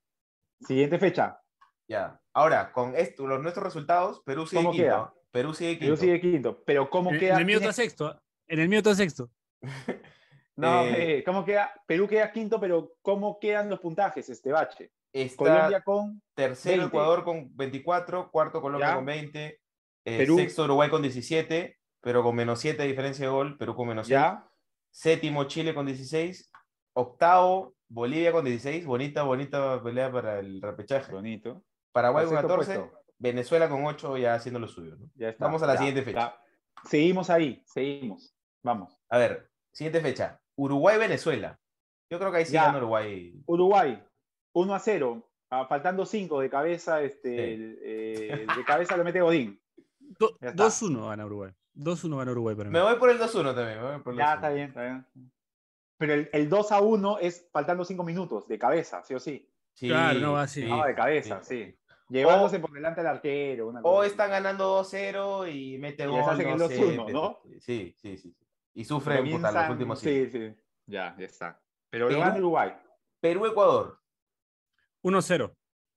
[0.60, 1.38] Siguiente fecha.
[1.86, 2.18] Ya.
[2.32, 4.84] Ahora, con esto, los nuestros resultados, Perú sigue ¿Cómo quinto.
[4.84, 5.14] queda?
[5.30, 5.84] Perú sigue quinto.
[5.84, 6.62] Perú sigue quinto.
[6.64, 7.34] Pero ¿cómo En, queda?
[7.34, 8.22] en el mío ¿Quién está es- sexto.
[8.46, 9.30] En el mío está sexto.
[10.56, 11.72] No, Eh, eh, ¿cómo queda?
[11.86, 14.92] Perú queda quinto, pero ¿cómo quedan los puntajes, este bache?
[15.12, 16.86] Está Colombia con tercero 20.
[16.96, 18.94] Ecuador con 24, cuarto Colombia Ya.
[18.96, 19.60] con 20,
[20.04, 20.36] eh, Perú.
[20.36, 24.06] sexto Uruguay con 17, pero con menos 7 de diferencia de gol, Perú con menos
[24.06, 24.12] 6.
[24.12, 24.48] ya.
[24.90, 26.50] Séptimo Chile con 16,
[26.94, 31.12] octavo Bolivia con 16, bonita, bonita pelea para el repechaje.
[31.12, 31.62] Bonito.
[31.92, 33.00] Paraguay con sexto 14, puesto.
[33.18, 34.96] Venezuela con 8 ya haciendo lo suyo.
[34.96, 35.08] ¿no?
[35.14, 35.44] Ya está.
[35.44, 36.18] Vamos a la Ya, siguiente fecha.
[36.18, 36.88] ya.
[36.88, 38.36] Seguimos ahí, seguimos.
[38.62, 39.00] Vamos.
[39.08, 40.40] A ver, siguiente fecha.
[40.56, 41.58] Uruguay-Venezuela.
[42.10, 42.64] Yo creo que ahí sí Ya.
[42.64, 43.34] gana Uruguay.
[43.46, 44.02] Uruguay,
[44.52, 45.30] 1 a 0.
[45.50, 47.52] ah, faltando 5 de cabeza, este, Sí.
[47.52, 49.60] el, eh, de cabeza lo mete Godín.
[50.18, 50.64] Do- Ya está.
[50.64, 51.52] 2-1 gana Uruguay.
[51.74, 52.72] 2-1 gana Uruguay para mí.
[52.72, 53.80] Me voy por el 2-1 también.
[53.80, 54.34] me voy por el Ya 2-1.
[54.34, 55.06] está bien, está bien.
[55.96, 59.48] Pero el, el 2 a 1 es faltando 5 minutos, de cabeza, sí o sí.
[59.74, 60.62] Sí, Claro, no va así.
[60.62, 61.64] sí, No, de cabeza, sí.
[61.66, 61.78] sí.
[62.08, 63.68] Llevándose por delante al arquero.
[63.68, 66.18] Una O están ganando 2-0 y mete Y gol.
[66.18, 67.40] les hacen el no sé, 2-1, pero- ¿no?
[67.60, 68.34] Sí, sí, sí.
[68.74, 70.54] Y sufren puta, los últimos Sí, sí.
[70.86, 71.62] Ya, ya está.
[71.90, 72.20] Pero lo Perú.
[72.20, 72.72] gana Uruguay.
[73.20, 74.00] Perú-Ecuador.
[75.02, 75.54] 1-0.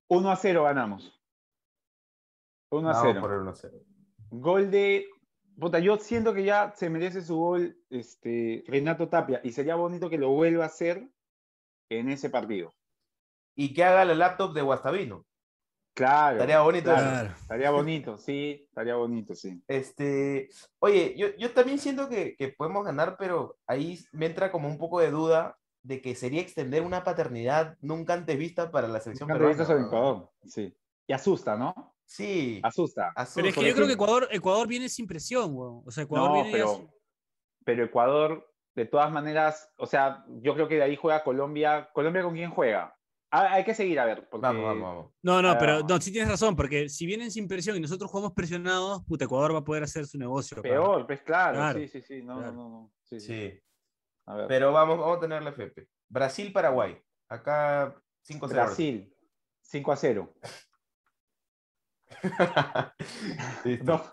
[0.09, 1.21] 1 a 0 ganamos.
[2.69, 3.21] 1 a Vamos 0.
[3.21, 3.83] por el 1-0.
[4.29, 5.07] Gol de.
[5.59, 10.09] Puta, yo siento que ya se merece su gol este, Renato Tapia y sería bonito
[10.09, 11.09] que lo vuelva a hacer
[11.89, 12.75] en ese partido.
[13.55, 15.25] Y que haga la laptop de Guastavino.
[15.97, 16.35] Claro.
[16.35, 17.29] Estaría bonito claro.
[17.41, 19.63] Estaría bonito, sí, estaría bonito, sí.
[19.67, 24.67] Este, oye, yo, yo también siento que, que podemos ganar, pero ahí me entra como
[24.67, 28.99] un poco de duda de que sería extender una paternidad nunca antes vista para la
[28.99, 29.63] selección Nunca peruana.
[29.63, 29.87] al ¿no?
[29.87, 30.77] Ecuador, sí.
[31.07, 31.95] Y asusta, ¿no?
[32.05, 33.11] Sí, Asusta.
[33.35, 35.81] Pero es que yo creo que Ecuador, Ecuador viene sin presión, weón.
[35.85, 36.91] O sea, Ecuador No, viene pero, sin-
[37.65, 41.89] pero Ecuador, de todas maneras, o sea, yo creo que de ahí juega Colombia.
[41.91, 42.95] ¿Colombia con quién juega?
[43.29, 44.27] Ah, hay que seguir a ver.
[44.29, 45.11] Porque, Vamos, vamos, vamos.
[45.21, 45.57] No, no, Ah.
[45.59, 49.25] pero no, sí tienes razón, porque si vienen sin presión y nosotros jugamos presionados, puta,
[49.25, 50.61] Ecuador va a poder hacer su negocio.
[50.61, 52.21] Peor, pues claro, Claro, sí, sí, sí.
[52.23, 52.53] No, claro.
[52.53, 52.93] no, no.
[53.03, 53.27] Sí, sí.
[53.27, 53.59] Sí,
[54.27, 54.47] A ver.
[54.47, 55.87] pero vamos, vamos a tenerle FP.
[56.09, 56.97] Brasil-Paraguay.
[57.29, 57.93] Acá
[58.25, 58.47] 5-0.
[58.53, 59.13] Brasil,
[59.61, 60.33] 5 a 0.
[63.65, 63.83] Listo.
[63.83, 64.03] No,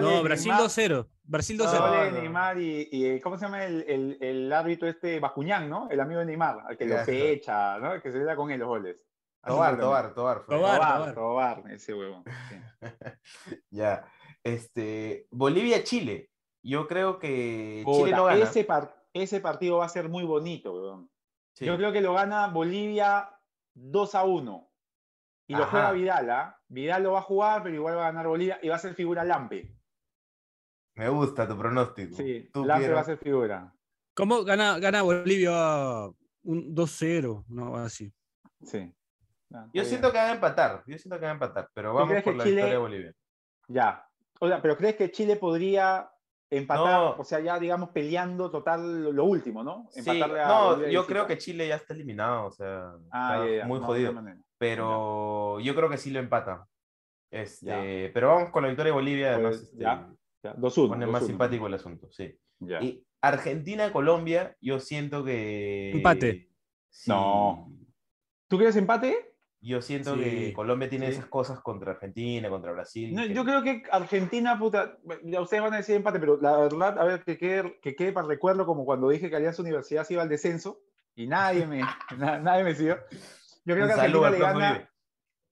[0.00, 1.08] No, Brasil Neymar- 2-0.
[1.24, 1.70] Brasil No, 2-0.
[1.78, 2.18] Doble de no.
[2.20, 5.88] Neymar y, y, ¿cómo se llama el, el, el árbitro este Bascuñán, ¿no?
[5.90, 7.92] El amigo de Neymar, al que lo fecha, ¿no?
[7.94, 9.06] El que se da con él los goles.
[9.42, 10.44] Así Tobar, Tobar, Tobar.
[10.46, 11.14] Tobar.
[11.14, 12.22] Tobar, ese huevo.
[12.48, 12.56] sí.
[13.70, 14.04] Ya.
[14.44, 16.30] Este, Bolivia-Chile.
[16.64, 18.42] Yo creo que Chile no gana.
[18.42, 21.10] ese, par- ese partido va a ser muy bonito, weón.
[21.54, 21.64] Sí.
[21.66, 23.30] Yo creo que lo gana Bolivia
[23.74, 24.70] 2 a 1.
[25.46, 26.58] Y lo juega Vidal, ¿ah?
[26.68, 28.94] Vidal lo va a jugar, pero igual va a ganar Bolivia y va a ser
[28.94, 29.74] figura Lampe.
[30.94, 32.16] Me gusta tu pronóstico.
[32.16, 33.72] Sí, Tú, Lampe va a ser figura.
[34.14, 36.06] ¿Cómo gana, gana Bolivia
[36.44, 37.44] un 2-0?
[37.48, 38.12] No, así.
[38.62, 38.94] Sí.
[39.54, 40.12] Ah, Yo siento bien.
[40.12, 40.82] que van a empatar.
[40.86, 41.68] Yo siento que van a empatar.
[41.74, 43.14] Pero vamos por la Chile- victoria de Bolivia.
[43.68, 44.06] Ya.
[44.40, 46.10] O sea, pero ¿crees que Chile podría
[46.58, 47.00] empatar?
[47.00, 47.10] No.
[47.18, 49.86] O sea, ya digamos peleando total lo, último, ¿no?
[49.90, 51.06] Sí, Empatarle a no, yo visita.
[51.06, 52.46] creo que Chile ya está eliminado.
[52.46, 54.14] O sea, Ah, está muy no, jodido.
[54.58, 56.62] Pero yo creo que sí lo empatan.
[57.30, 59.34] Este, pero vamos con la victoria de Bolivia.
[59.34, 60.08] Además, Pues, este, ya,
[60.44, 60.88] Ya, 2-1.
[60.88, 61.26] pone más 2-1.
[61.26, 62.08] simpático el asunto.
[62.10, 62.38] Sí.
[62.60, 62.80] Ya.
[62.82, 65.92] Y Argentina-Colombia, yo siento que.
[65.92, 66.50] Empate.
[66.90, 67.10] Sí.
[67.10, 67.72] No.
[68.48, 69.31] ¿Tú quieres empate?
[69.64, 70.20] Yo siento Sí.
[70.20, 71.12] que Colombia tiene Sí.
[71.12, 73.14] esas cosas contra Argentina, contra Brasil.
[73.14, 76.56] No, que- yo creo que Argentina, puta, ya ustedes van a decir empate, pero la
[76.56, 79.62] verdad, a ver, que quede, que quede para el recuerdo como cuando dije que Alianza
[79.62, 80.80] Universidad se iba al descenso
[81.14, 81.80] y nadie me,
[82.18, 82.98] na- nadie me siguió.
[83.64, 84.90] Yo creo Un que Argentina le, gana.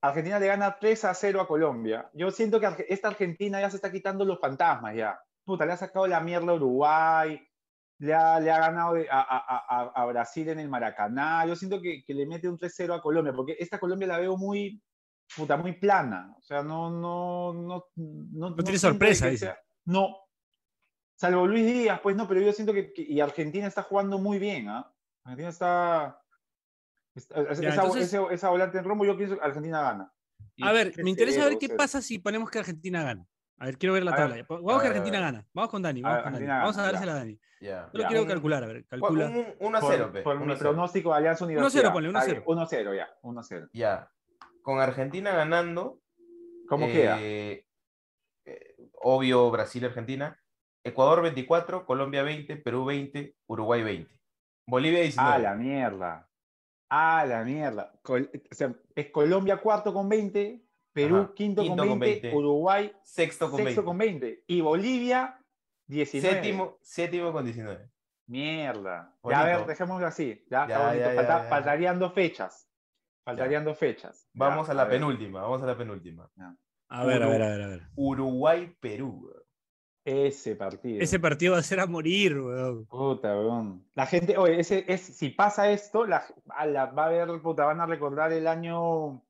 [0.03, 2.11] Argentina le gana 3 a 0 a Colombia.
[2.13, 5.21] Yo siento que esta Argentina ya se está quitando los fantasmas ya.
[5.45, 7.41] Puta, le ha sacado la mierda a Uruguay,
[8.01, 11.47] le ha, le ha ganado a, a- a- a Brasil en el Maracaná.
[11.47, 14.37] Yo siento que, que le mete un 3-0 a Colombia, porque esta Colombia la veo
[14.37, 14.83] muy,
[15.37, 16.35] puta, muy plana.
[16.39, 19.47] O sea, no, no, no, no, tiene siento sorpresa, dice.
[19.47, 20.17] sea- No.
[21.15, 24.39] Salvo Luis Díaz, pues no, pero yo siento que, que- y Argentina está jugando muy
[24.39, 24.91] bien, ¿ah?
[25.25, 26.23] Argentina está,
[27.15, 30.13] Ya, esa, entonces- esa volante en rombo, yo pienso que Argentina gana.
[30.57, 31.77] Y A ver, me interesa ver 3-0, qué 0.
[31.77, 33.27] pasa si ponemos que Argentina gana.
[33.61, 34.35] A ver, quiero ver la A tabla.
[34.37, 35.33] ver, Vamos a que Argentina a ver.
[35.33, 35.47] gana.
[35.53, 36.01] Vamos con Dani.
[36.01, 36.45] A Vamos, ver, con Dani.
[36.47, 37.41] Argentina vamos a dársela a Dani.
[37.61, 37.91] Ya.
[37.93, 38.77] Yo lo quiero Un- calcular, a ver.
[38.79, 39.27] un- Calcula.
[39.27, 40.71] un 1 a Por, 0, pe, por mi 1 a 0.
[40.71, 41.93] pronóstico de Alianza 1-0, Universidad.
[41.93, 42.33] ponle, Está 1-0.
[42.33, 43.69] bien, 1-0 ya, 1-0.
[43.75, 44.11] Ya.
[44.63, 46.01] Con Argentina ganando.
[46.69, 47.19] ¿Cómo eh, queda?
[47.21, 47.67] eh,
[49.03, 50.41] obvio, Brasil-Argentina.
[50.83, 54.19] Ecuador 24, Colombia 20, Perú 20, Uruguay 20.
[54.67, 55.35] Bolivia 19.
[55.35, 56.29] Ah, la mierda.
[56.89, 57.93] Ah, la mierda.
[58.03, 62.21] Col- o sea, es Colombia cuarto con 20, Perú Ajá, quinto, quinto con, con 20,
[62.23, 63.85] 20, Uruguay Sexto con sexto 20.
[63.85, 65.39] con 20 y Bolivia
[65.87, 66.35] 19.
[66.35, 67.89] Séptimo, séptimo con 19.
[68.27, 69.15] Mierda.
[69.23, 69.41] Bonito.
[69.41, 70.45] Ya, a ver, dejémoslo así.
[70.51, 71.01] Ya, Ya, está bonito.
[71.05, 71.49] ya, ya, Falta- ya.
[71.49, 72.69] Faltarían dos fechas.
[73.25, 74.29] Faltarían dos fechas.
[74.33, 74.95] Ya, Vamos a la ver.
[74.95, 76.31] penúltima, vamos a la penúltima.
[76.89, 77.83] A ver, a ver, a ver, a ver.
[77.97, 79.21] Uruguay-Perú.
[79.25, 79.43] weón.
[80.05, 81.03] Ese partido.
[81.03, 82.87] Ese partido va a ser a morir, weón.
[82.87, 83.85] Puta, weón.
[83.95, 87.65] La gente, oye, ese, es, si pasa esto, la, a la- va a ver, puta,
[87.67, 89.23] van a recordar el año,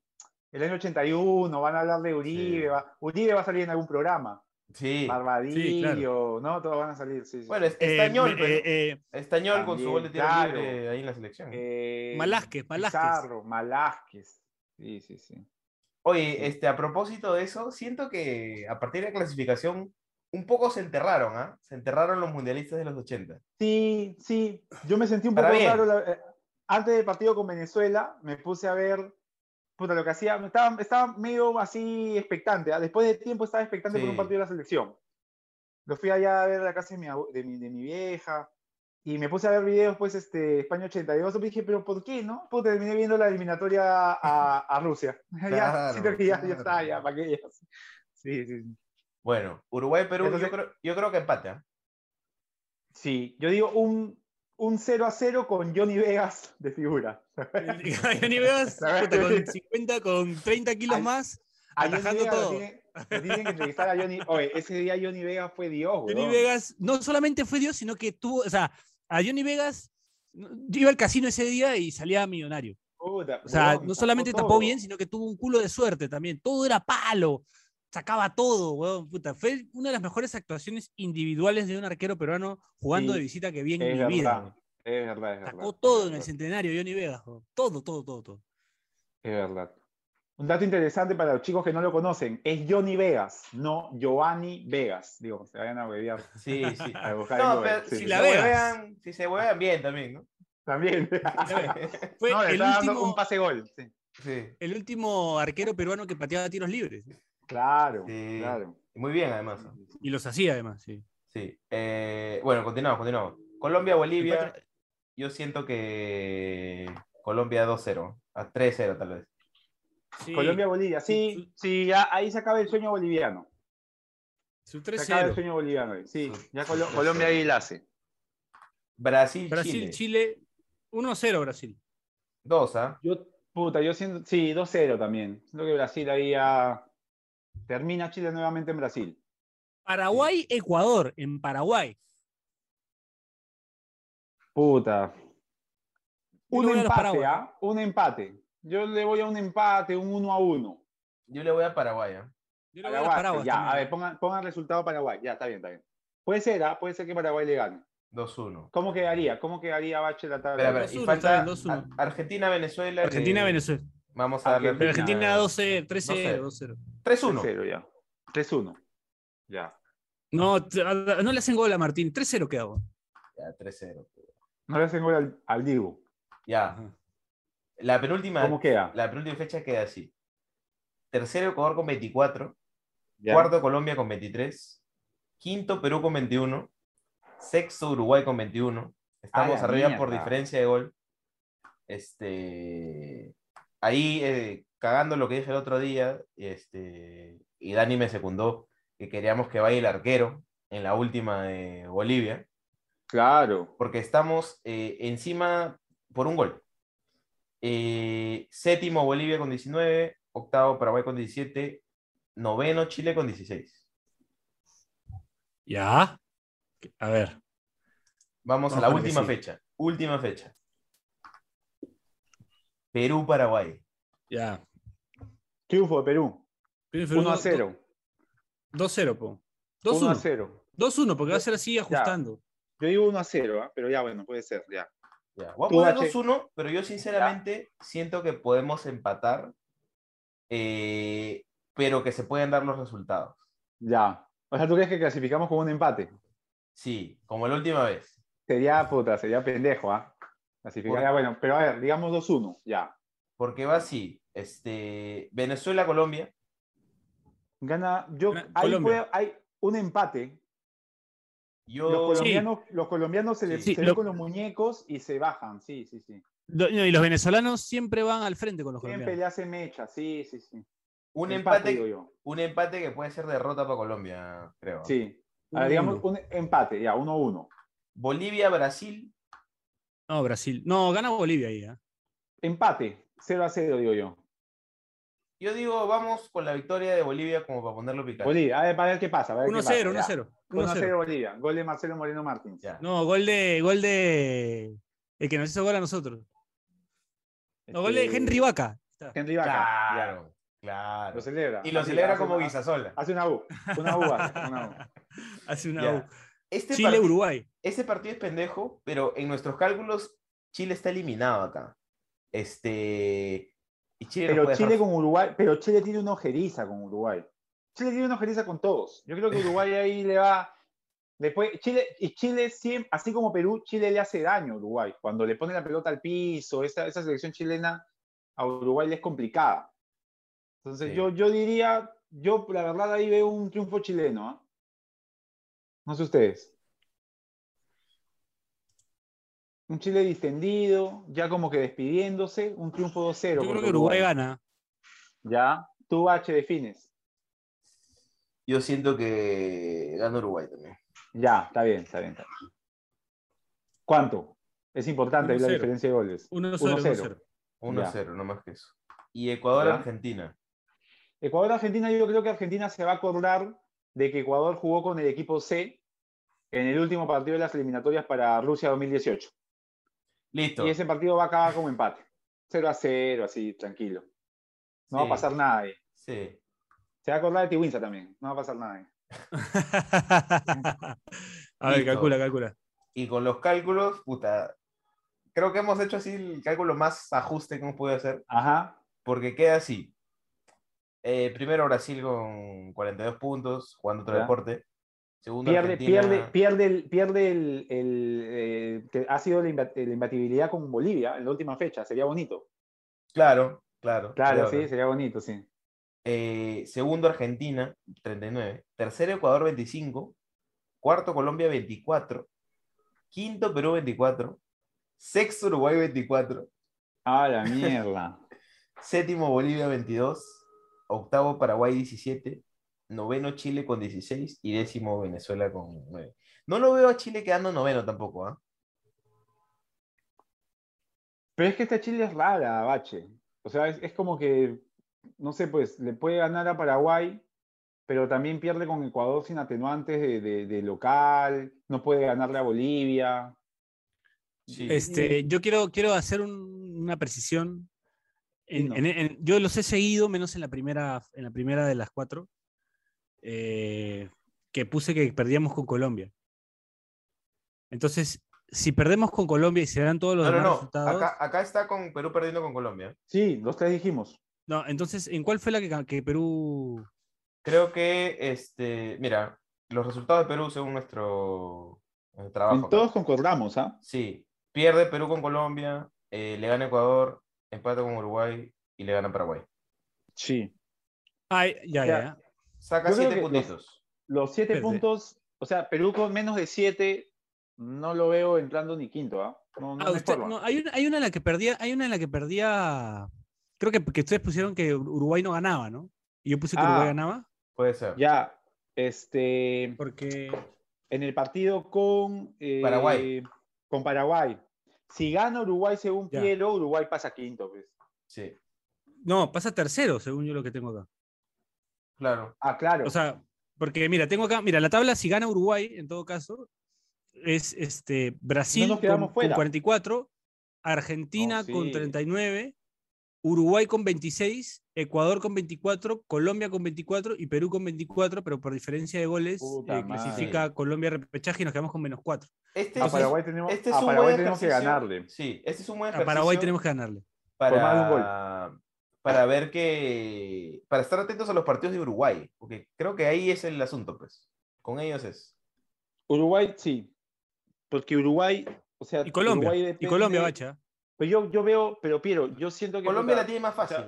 [0.51, 2.67] el año 81, van a hablar de Uribe, Sí.
[2.67, 4.41] va- Uribe va a salir en algún programa,
[4.73, 5.05] Sí.
[5.07, 6.61] Barbadillo, ¿no?
[6.61, 7.47] Todos van a salir, sí, sí.
[7.47, 10.55] Bueno, es- Eh, Estañol, eh, pero- eh, Estañol con su gol de tiro claro.
[10.55, 11.49] libre ahí en la selección.
[11.51, 13.01] Eh, Malásquez, Malásquez.
[13.01, 14.41] Pizarro, Malásquez.
[14.77, 15.47] Sí, sí, sí.
[16.03, 19.93] Oye, este, a propósito de eso, siento que a partir de la clasificación
[20.33, 21.57] un poco se enterraron, ¿ah?
[21.61, 23.39] Se enterraron los mundialistas de los 80.
[23.59, 24.65] Sí, sí.
[24.87, 25.85] Yo me sentí un poco raro.
[25.85, 26.19] la- eh,
[26.67, 29.13] antes del partido con Venezuela, me puse a ver.
[29.81, 30.35] Puta, lo que hacía.
[30.35, 32.71] Estaba, estaba medio así expectante.
[32.71, 32.79] ¿ah?
[32.79, 34.95] Después de tiempo estaba expectante por un partido de la selección.
[35.87, 38.47] Lo fui allá a ver a la casa de mi, de mi, de mi vieja.
[39.03, 41.35] Y me puse a ver videos, pues, este, España 82.
[41.35, 42.47] Y dije, ¿pero por qué, no?
[42.51, 45.19] Pues terminé viendo la eliminatoria a, a Rusia.
[45.31, 47.31] ya, Claro, siento que ya, está, ya, ¿para qué?
[47.31, 47.37] Ya.
[48.13, 48.77] Sí, sí, sí.
[49.23, 51.65] Bueno, Uruguay-Perú, yo, creo, yo creo que empate, ¿ah?
[52.93, 54.20] Sí, yo digo un,
[54.61, 57.23] un 0 a 0 con Johnny Vegas de figura.
[58.21, 58.77] Johnny Vegas,
[59.09, 61.41] con 50, con 30 kilos Ay, más,
[61.75, 62.59] atajando todo.
[63.09, 64.19] tienen que entrevistar a Johnny.
[64.27, 66.27] Oye, ese día Johnny Vegas fue Dios, Johnny.
[66.27, 68.71] Vegas no solamente fue Dios, sino que tuvo, o sea,
[69.09, 69.89] a Johnny Vegas,
[70.31, 72.77] yo iba al casino ese día y salía millonario.
[72.97, 76.07] Puta, O sea, no solamente tapó tapó bien, sino que tuvo un culo de suerte
[76.07, 76.39] también.
[76.39, 77.45] Todo era palo,
[77.91, 79.09] sacaba todo, weón.
[79.09, 83.23] Puta, fue una de las mejores actuaciones individuales de un arquero peruano jugando Sí, de
[83.23, 84.39] visita que vi en mi vida.
[84.39, 84.55] verdad.
[84.83, 85.51] Es verdad, es verdad.
[85.51, 87.45] Sacó todo en el centenario, Johnny Vegas, weón.
[87.53, 88.43] Todo, todo, todo, todo.
[89.23, 89.75] Es verdad.
[90.37, 94.65] Un dato interesante para los chicos que no lo conocen, es Johnny Vegas, no Giovanni
[94.67, 95.17] Vegas.
[95.19, 96.19] Digo, se vayan a huevear.
[96.35, 96.91] Sí, sí.
[96.95, 97.95] A buscar en No, Google, pero sí.
[97.97, 98.43] si, La se Vegas.
[98.43, 100.27] huevean, si se huevean bien también, ¿no?
[100.65, 101.07] También.
[102.19, 103.69] Fue no, le el, está dando último, un pase gol.
[103.75, 103.91] Sí.
[104.23, 107.05] Sí, el último arquero peruano que pateaba tiros libres.
[107.51, 108.37] Claro, Sí.
[108.39, 108.75] claro.
[108.95, 109.65] muy bien además.
[109.99, 111.03] Y los hacía además, sí.
[111.33, 111.57] Sí.
[111.69, 113.35] Eh, bueno, continuamos, continuamos.
[113.59, 114.63] Colombia-Bolivia, Empate-
[115.17, 116.85] yo siento que
[117.23, 119.27] Colombia 2-0, a 3-0 tal vez.
[120.25, 123.47] sí, Colombia-Bolivia, sí, sí, ya ahí se acaba el sueño boliviano.
[124.65, 125.35] Su Se acaba el 3-0.
[125.35, 125.93] sueño boliviano.
[125.93, 127.85] ahí, Sí, ya Colo- Colombia ahí la hace.
[128.97, 130.39] Brasil-Chile, Brasil, Chile,
[130.91, 131.77] 1-0 Brasil.
[132.43, 132.99] 2, ¿ah?
[133.03, 135.41] Yo, puta, yo siento, sí, 2-0 también.
[135.45, 136.85] Siento que Brasil ahí ya
[137.67, 139.23] termina Chile nuevamente en Brasil.
[139.83, 141.97] Paraguay, Ecuador, en Paraguay.
[144.53, 145.13] Puta.
[146.49, 147.23] Un a empate, Paraguay.
[147.25, 147.57] ¿ah?
[147.61, 148.43] Un empate.
[148.61, 150.83] Yo le voy a un empate, un 1 a 1.
[151.27, 152.31] Yo le voy a Paraguay, ¿ah?
[152.73, 153.71] Yo le voy a los Paraguay, Paraguay ya, también.
[153.73, 155.19] a ver, pongan, pongan resultado Paraguay.
[155.23, 155.83] Ya, está bien, está bien.
[156.23, 156.77] Puede ser, ¿ah?
[156.79, 157.81] Puede ser que Paraguay le gane.
[158.11, 158.69] 2-1.
[158.71, 159.39] ¿Cómo quedaría?
[159.39, 160.63] ¿Cómo quedaría Bache la tabla?
[160.63, 161.71] Espera, espera, y 2-1, falta está bien, 2-1.
[161.97, 163.03] Ar- Argentina-Venezuela.
[164.13, 166.75] Vamos a darle Pero Argentina, Argentina 2-0, 3-0, 2-0.
[166.75, 166.77] 2-0.
[167.03, 167.41] 3-1.
[167.41, 167.87] 3-0 ya.
[168.33, 168.75] 3-1.
[169.47, 169.77] Ya.
[170.31, 172.11] No, no le hacen gol a Martín.
[172.13, 172.65] 3-0 queda.
[172.65, 172.83] weón.
[173.37, 174.07] Ya, 3-0.
[174.67, 176.03] No le hacen gol al, al Dibu.
[176.47, 176.71] Ya.
[176.71, 176.95] Ajá.
[177.77, 178.91] La penúltima, ¿Cómo queda?
[178.93, 180.13] la penúltima fecha queda así.
[181.09, 182.55] Tercero Ecuador con 24.
[183.17, 183.33] Ya.
[183.33, 184.83] Cuarto Colombia con 23.
[185.39, 186.71] Quinto Perú con 21.
[187.39, 188.93] Sexto Uruguay con 21.
[189.23, 190.23] Estamos la arriba por mierda.
[190.23, 190.93] diferencia de gol.
[191.87, 193.35] Este,
[193.81, 199.09] ahí eh, cagando lo que dije el otro día, este, y Dani me secundó que
[199.09, 202.47] queríamos que vaya el arquero en la última de Bolivia,
[203.07, 203.75] Claro.
[203.77, 205.77] porque estamos eh, encima
[206.13, 206.63] por un gol.
[207.61, 211.83] Eh, séptimo Bolivia con 19, octavo Paraguay con 17,
[212.35, 213.85] noveno Chile con 16.
[215.65, 216.17] Ya.
[216.99, 217.39] A ver.
[218.43, 219.59] Vamos a la última fecha.
[219.77, 220.55] Última fecha.
[222.91, 223.81] Perú-Paraguay.
[224.29, 224.63] Ya.
[225.67, 226.45] Triunfo de Perú.
[226.93, 227.75] 1 a 0.
[228.73, 229.41] 2-0, po.
[229.83, 230.19] 1 a 2-1.
[230.21, 230.65] 0.
[230.77, 232.41] 2-1, porque va a ser así ajustando.
[232.79, 233.71] Yo digo 1 a 0, ¿ah?
[233.73, 234.89] pero ya bueno, puede ser, ya.
[235.35, 236.11] Ya, Voy a Tú, poner Bache.
[236.11, 239.53] 2-1, pero yo sinceramente siento que podemos empatar,
[240.49, 243.35] eh, pero que se pueden dar los resultados.
[243.79, 244.27] Ya.
[244.49, 246.11] O sea, ¿tú crees que clasificamos con un empate?
[246.73, 248.21] Sí, como la última vez.
[248.45, 250.13] Sería puta, sería pendejo, ¿ah?
[250.19, 250.20] Clasificar,
[250.63, 252.95] Por- ya, bueno, pero a ver, digamos 2-1, ya.
[253.37, 256.33] Porque va así, este, Venezuela-Colombia,
[257.59, 259.09] Gana, yo, Gana ahí Colombia.
[259.11, 260.37] puede- hay un empate.
[261.67, 261.89] yo...
[261.89, 265.19] Los colombianos, los colombianos se, les- Sí, se lo- ven con los muñecos y se
[265.19, 266.21] bajan, sí, sí, sí.
[266.47, 269.19] No, y los venezolanos siempre van al frente con los Siempre colombianos.
[269.19, 270.65] le hace mecha, sí, sí, sí.
[271.13, 272.11] Un Empate, yo.
[272.23, 274.83] un empate que puede ser derrota para Colombia, creo.
[274.85, 275.17] Sí.
[275.53, 276.09] Ahora, digamos uno.
[276.11, 277.47] un empate, ya, 1-1.
[277.93, 279.13] Bolivia-Brasil,
[280.09, 280.61] No, Brasil.
[280.65, 281.63] No, gana Bolivia ahí.
[281.65, 281.77] ¿ah?
[282.41, 284.17] Empate, 0-0, digo yo.
[285.39, 288.23] yo digo, vamos con la victoria de Bolivia como para ponerlo picante.
[288.25, 289.33] Bolivia, a ver, para ver qué pasa.
[289.33, 290.01] para ver qué pasa, 1-0, ya.
[290.01, 290.27] 1-0.
[290.49, 290.95] 1-0 1-0.
[290.97, 291.35] Bolivia.
[291.39, 292.61] Gol de Marcelo Moreno Martins.
[292.61, 292.77] Ya.
[292.81, 294.75] No, gol de, gol de.
[295.19, 296.19] El que nos hizo gol a nosotros.
[297.67, 298.77] No, gol de Este, Henry Vaca.
[299.13, 299.49] Henry Vaca.
[299.51, 299.93] ya.
[299.93, 301.15] Claro, claro.
[301.15, 301.61] Lo celebra.
[301.63, 302.93] Y lo celebra hace como una- Guisasola.
[302.95, 303.45] Hace una U.
[303.77, 304.75] Una U, hace, una U.
[305.47, 305.93] Hace una Ya.
[305.95, 306.03] U.
[306.51, 307.47] Este Chile, partido- Uruguay.
[307.63, 310.15] Ese partido es pendejo, pero en nuestros cálculos
[310.53, 311.77] Chile está eliminado acá.
[312.31, 313.53] Este.
[313.99, 317.23] Y Chile nos Pero Chile dejar- con Uruguay, pero Chile tiene una ojeriza con Uruguay.
[317.75, 319.03] Chile tiene una ojeriza con todos.
[319.05, 320.53] Yo creo que Uruguay ahí le va.
[321.19, 324.93] Después, Chile, y Chile siempre, así como Perú, Chile le hace daño a Uruguay.
[324.99, 327.85] Cuando le pone la pelota al piso, esa, esa selección chilena
[328.35, 329.71] a Uruguay le es complicada.
[330.63, 330.95] Entonces, Sí.
[330.95, 334.27] yo, yo diría, yo la verdad ahí veo un triunfo chileno.
[334.29, 334.40] ¿ah?
[335.85, 336.53] No sé ustedes.
[339.67, 343.35] Un Chile distendido, ya como que despidiéndose, un triunfo 2-0.
[343.43, 344.39] Yo creo que Uruguay gana.
[345.23, 346.91] Ya, tú H defines.
[348.45, 350.77] Yo siento que gana Uruguay también.
[351.13, 352.11] Ya, está bien, está bien.
[352.11, 352.51] está bien.
[353.85, 354.37] ¿Cuánto?
[354.73, 355.53] Es importante la 1-0.
[355.53, 356.29] diferencia de goles.
[356.31, 356.57] 1-0.
[356.59, 357.21] 1-0.
[357.61, 358.03] 1-0, Ya.
[358.11, 358.67] no más que eso.
[359.13, 360.35] Y Ecuador-Argentina.
[361.21, 363.55] Ecuador-Argentina, yo creo que Argentina se va a acordar
[363.93, 365.81] de que Ecuador jugó con el equipo C
[366.51, 369.29] en el último partido de las eliminatorias para Rusia 2018.
[370.33, 370.65] Listo.
[370.65, 372.05] Y ese partido va a acabar como empate.
[372.49, 374.03] 0 a 0, así, tranquilo.
[374.89, 375.73] No va a pasar nada ahí.
[375.93, 376.37] Sí.
[376.99, 378.15] Se va a acordar de Tiwinsa también.
[378.19, 378.85] No va a pasar nada ahí.
[381.59, 381.91] a ver, Listo.
[381.91, 382.55] calcula, calcula.
[382.93, 384.55] Y con los cálculos, puta.
[385.33, 388.25] Creo que hemos hecho así el cálculo más ajuste que hemos podido hacer.
[388.27, 388.77] Ajá.
[389.03, 389.93] Porque queda así.
[391.03, 394.21] Eh, primero Brasil con 42 puntos, jugando otro Ya.
[394.21, 394.65] deporte.
[395.19, 396.01] Segundo Pierde, Argentina.
[396.01, 400.71] pierde, pierde, el, pierde el, el, eh, que ha sido la, imba- la imbatibilidad con
[400.71, 401.85] Bolivia en la última fecha.
[401.85, 402.47] Sería bonito.
[403.13, 404.13] Claro, claro.
[404.15, 405.47] Claro, sí, sería bonito, sí.
[406.03, 408.65] Eh, segundo Argentina, 39.
[408.75, 410.15] Tercero Ecuador, 25.
[410.79, 412.27] Cuarto Colombia, 24.
[413.09, 414.39] Quinto Perú, 24.
[414.97, 416.47] Sexto Uruguay, 24.
[417.05, 418.19] Ah, la mierda.
[418.81, 420.40] Séptimo Bolivia, 22.
[420.91, 422.43] Octavo Paraguay, 17.
[422.89, 424.39] Noveno Chile con 16.
[424.41, 426.15] Y décimo Venezuela con 9.
[426.47, 428.39] No lo veo a Chile quedando noveno tampoco, ¿ah?
[431.35, 433.07] Pero es que esta Chile es rara, Bache.
[433.43, 434.59] O sea, es, es como que,
[435.17, 437.21] no sé, pues le puede ganar a Paraguay,
[437.87, 442.43] pero también pierde con Ecuador sin atenuantes de, de- de local, no puede ganarle a
[442.43, 443.33] Bolivia.
[444.47, 444.67] Sí.
[444.69, 447.69] Este, yo quiero, quiero hacer un- una precisión.
[448.51, 448.77] En- Dinos.
[448.79, 451.89] en- en- yo los he seguido, menos en la primera, en la primera de las
[451.89, 452.27] cuatro,
[453.21, 454.09] eh,
[454.51, 456.11] que puse que perdíamos con Colombia.
[457.69, 460.55] Entonces, si perdemos con Colombia y se dan todos los No, no, demás no.
[460.57, 460.95] resultados.
[461.01, 462.95] Acá, acá está con Perú perdiendo con Colombia.
[463.05, 464.19] Sí, los tres dijimos.
[464.47, 466.85] No, entonces, ¿en cuál fue la que, Perú?
[467.43, 469.39] Creo que, este, mira,
[469.69, 471.79] los resultados de Perú según nuestro,
[472.13, 472.55] nuestro trabajo.
[472.57, 472.69] En acá.
[472.69, 473.77] todos concordamos, ¿ah?
[473.81, 479.11] Sí, pierde Perú con Colombia, eh, le gana Ecuador, empata con Uruguay y le gana
[479.11, 479.41] Paraguay.
[480.15, 480.53] Sí.
[481.29, 482.17] Ay, ya, ya.
[482.57, 483.83] Saca siete los- puntitos.
[484.07, 487.11] Los siete puntos, o sea, Perú con menos de siete,
[487.57, 489.37] no lo veo entrando ni quinto, ¿ah?
[489.59, 491.85] No, no Ah, usted- no, hay, una, hay una en la que perdía, hay una
[491.85, 493.07] en la que perdía.
[493.57, 495.89] Creo que, que ustedes pusieron que Uruguay no ganaba, ¿no?
[496.23, 496.65] Y yo puse que Ah.
[496.69, 497.29] Uruguay ganaba.
[497.55, 497.95] Puede ser.
[497.97, 498.37] Ya,
[498.75, 500.31] este, Porque.
[500.89, 503.23] en el partido con eh, Paraguay.
[503.69, 504.37] Con Paraguay.
[504.91, 506.21] Si gana Uruguay según Ya.
[506.21, 507.65] Piero, Uruguay pasa quinto, pues.
[508.07, 508.37] Sí,
[509.03, 510.87] No, pasa tercero, según yo lo que tengo acá.
[511.97, 512.35] claro.
[512.39, 512.85] Ah, claro.
[512.85, 513.21] O sea,
[513.57, 516.49] porque mira, tengo acá, mira, la tabla, si gana Uruguay, en todo caso,
[517.13, 519.35] es este Brasil No nos quedamos con, con fuera.
[519.35, 520.09] 44,
[520.63, 521.71] Argentina con sí.
[521.71, 522.55] 39,
[523.23, 528.53] Uruguay con 26, Ecuador con 24, Colombia con 24 y Perú con 24, pero por
[528.53, 532.27] diferencia de goles eh, clasifica Colombia a repechaje y nos quedamos con menos 4.
[532.55, 535.07] Este, A es- Paraguay tenemos, este es a Paraguay tenemos que ganarle.
[535.07, 536.05] Sí, este es un buen A ejercicio.
[536.05, 536.99] Paraguay tenemos que ganarle.
[537.01, 538.59] De un para,
[539.01, 540.63] para ver que.
[540.67, 542.29] Para estar atentos a los partidos de Uruguay.
[542.37, 544.27] Porque creo que ahí es el asunto, pues.
[544.61, 545.35] Con ellos es.
[546.07, 546.93] Uruguay, sí.
[547.69, 548.45] Porque Uruguay,
[548.77, 549.49] o sea, Y Colombia.
[549.49, 550.59] Uruguay Y Colombia, Bacha.
[551.01, 552.85] Pero yo, yo veo, pero Piero, yo siento que.
[552.85, 553.77] Colombia puta, la tiene más fácil.
[553.77, 553.87] sea.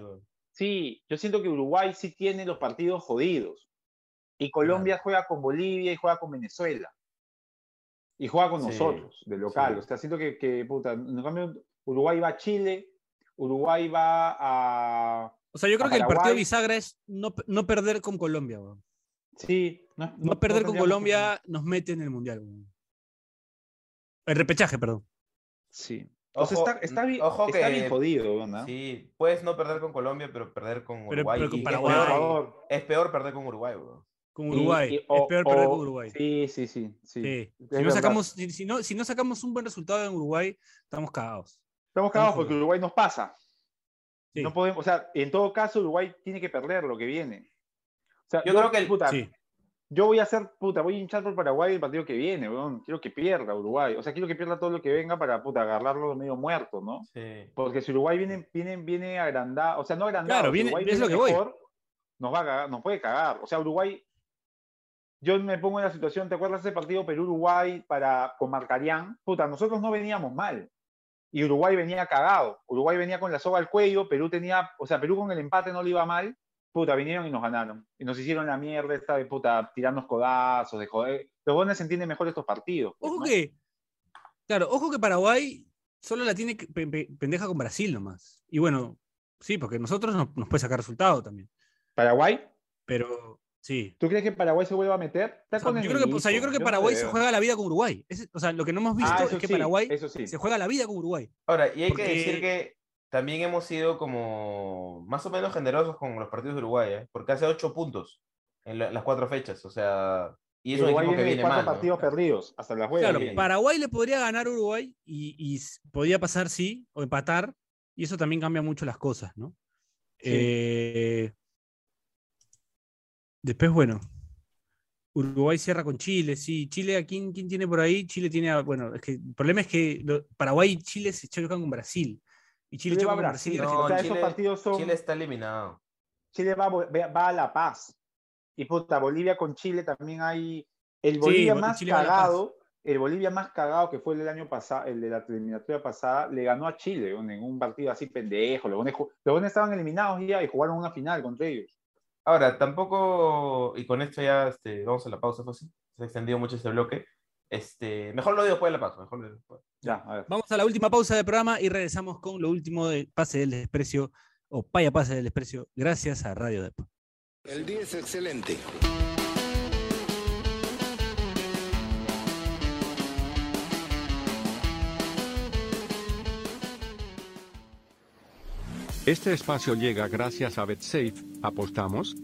[0.51, 3.69] Sí, yo siento que Uruguay sí tiene los partidos jodidos.
[4.39, 6.91] Y Colombia juega con Bolivia y juega con Venezuela.
[8.17, 9.75] Y juega con Sí, nosotros, de local.
[9.75, 9.79] sí.
[9.79, 11.53] O sea, siento que, que, puta, en cambio,
[11.85, 12.89] Uruguay va a Chile,
[13.35, 15.37] Uruguay va a.
[15.51, 18.59] O sea, yo creo que el partido bisagra es no, no perder con Colombia.
[18.59, 18.83] weón.
[19.37, 22.39] Sí, no, No, perder con que- Colombia nos mete en el Mundial.
[22.39, 22.73] weón.
[24.25, 25.07] El repechaje, perdón.
[25.69, 26.09] Sí.
[26.35, 28.65] O sea, Ojo- está, está, bien, ojo está que- bien jodido, ¿no?
[28.65, 31.39] Sí, puedes no perder con Colombia, pero perder con Uruguay.
[31.39, 32.65] pero con y es peor- favor.
[32.69, 34.03] Es peor perder con Uruguay, weón.
[34.33, 34.93] Con Uruguay.
[34.93, 36.09] y- es o- peor perder o- con Uruguay.
[36.09, 36.91] Sí, sí, sí.
[37.03, 37.21] sí.
[37.21, 37.53] Sí.
[37.69, 40.57] Es Si no, sacamos, si, si no, si no sacamos un buen resultado en Uruguay,
[40.85, 41.61] estamos cagados.
[41.89, 43.35] Estamos cagados porque Uruguay nos pasa.
[44.33, 44.41] Sí.
[44.41, 47.51] No podemos, o sea, en todo caso, Uruguay tiene que perder lo que viene.
[48.25, 49.29] O sea, Yo creo que el- puta, Sí.
[49.93, 52.79] Yo voy a hacer, puta, voy a hinchar por Paraguay el partido que viene, weón.
[52.81, 53.95] Quiero que pierda Uruguay.
[53.95, 57.03] O sea, quiero que pierda todo lo que venga para, puta, agarrarlo medio muerto, ¿no?
[57.13, 57.49] Sí.
[57.53, 60.99] Porque si Uruguay viene, viene, viene agrandado, o sea, no agrandado, Claro, viene- Uruguay es
[60.99, 61.31] lo viene que voy.
[61.31, 61.59] mejor,
[62.19, 63.39] nos va a cagar, nos puede cagar.
[63.41, 64.01] O sea, Uruguay,
[65.21, 69.17] yo me pongo en la situación, ¿te acuerdas ese partido Perú-Uruguay para, con Marcarián?
[69.23, 70.69] Puta, nosotros no veníamos mal.
[71.31, 72.59] Y Uruguay venía cagado.
[72.67, 75.71] Uruguay venía con la soga al cuello, Perú tenía, o sea, Perú con el empate
[75.71, 76.37] no le iba mal.
[76.73, 77.87] Puta, vinieron y nos ganaron.
[77.99, 81.29] Y nos hicieron la mierda esta de puta, tirarnos codazos, de joder.
[81.45, 82.95] Los buenos entienden mejor estos partidos.
[82.99, 83.25] pues, Ojo ¿no?
[83.25, 83.53] que,
[84.47, 85.65] claro, ojo que Paraguay
[86.01, 88.43] solo la tiene pendeja con Brasil nomás.
[88.49, 88.97] Y bueno,
[89.39, 91.47] sí, porque nosotros nos, nos puede sacar resultado también.
[91.93, 92.43] ¿Paraguay?
[92.85, 93.95] Pero sí.
[93.99, 95.45] ¿Tú crees que Paraguay se vuelva a meter?
[95.51, 97.55] O sea, yo, creo que, o sea, yo creo que Paraguay se juega la vida
[97.55, 98.03] con Uruguay.
[98.09, 100.25] Es- o sea, lo que no hemos visto Ah, es eso que sí, Paraguay sí.
[100.27, 101.29] se juega la vida con Uruguay.
[101.45, 102.77] Ahora, y hay Porque- que decir que
[103.13, 107.07] también hemos sido como más o menos generosos con los partidos de Uruguay, ¿eh?
[107.11, 108.19] porque hace ocho puntos
[108.65, 111.57] en la- las cuatro fechas, o sea, y es un Uruguay equipo que viene cuatro
[111.57, 111.65] mal.
[111.67, 111.71] ¿no?
[111.73, 113.09] partidos perdidos, hasta la juega.
[113.09, 113.35] Claro, bien.
[113.35, 115.61] Paraguay le podría ganar a Uruguay y, y
[115.91, 117.53] podía pasar, sí, o empatar,
[117.95, 119.55] y eso también cambia mucho las cosas, ¿no?
[120.19, 120.31] Sí.
[120.33, 121.33] Eh,
[123.43, 124.01] después, bueno,
[125.13, 126.67] Uruguay cierra con Chile, sí.
[126.67, 128.07] Chile, ¿a quién, quién tiene por ahí?
[128.07, 131.27] Chile tiene, a- bueno, es que el problema es que lo- Paraguay y Chile se
[131.27, 132.19] chocan con Brasil.
[132.73, 133.61] Y Chile, Chile va a Brasil.
[133.61, 134.73] No, o sea, esos Chile- partidos son.
[134.73, 135.79] Chile Chile, está eliminado.
[136.57, 137.95] va, a vo- va a La Paz.
[138.57, 140.65] Y puta, Bolivia con Chile también hay.
[141.03, 144.21] El Sí, Bolivia Bo- más Chile va cagado, el Bolivia más cagado que fue el
[144.21, 147.91] del año pasado, el de la eliminatoria pasada, le ganó a Chile en un partido
[147.91, 148.67] así pendejo.
[148.67, 151.79] Los ju- los estaban eliminados ya y jugaron una final contra ellos.
[152.25, 155.67] Ahora, tampoco, y con esto ya este, vamos a la pausa, José.
[155.95, 157.05] Se ha extendido mucho este bloque.
[157.53, 159.01] Este, mejor lo digo después de la pausa.
[159.01, 159.61] Mejor lo digo después.
[159.81, 160.25] Ya, a ver.
[160.27, 163.51] Vamos a la última pausa del programa y regresamos con lo último de Pase del
[163.51, 164.11] Desprecio,
[164.49, 166.73] o Paya Pase del Desprecio, gracias a Radio Dep.
[167.43, 168.57] El día es excelente.
[179.05, 181.13] Este espacio llega gracias a BetSafe.
[181.43, 182.15] ¿Apostamos?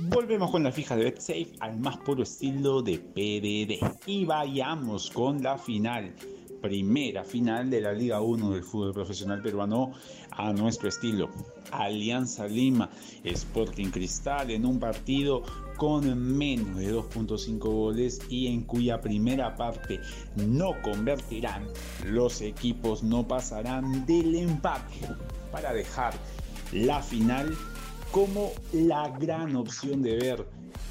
[0.00, 3.84] Volvemos con la fija de BetSafe al más puro estilo de PDD.
[4.06, 6.14] Y vayamos con la final.
[6.62, 9.92] Primera final de la Liga 1 del fútbol profesional peruano
[10.30, 11.30] a nuestro estilo.
[11.72, 12.88] Alianza Lima,
[13.24, 15.42] Sporting Cristal en un partido
[15.76, 19.98] con menos de 2.5 goles y en cuya primera parte
[20.36, 21.66] no convertirán.
[22.06, 25.08] Los equipos no pasarán del empate
[25.50, 26.14] para dejar
[26.72, 27.56] la final
[28.10, 30.46] como la gran opción de ver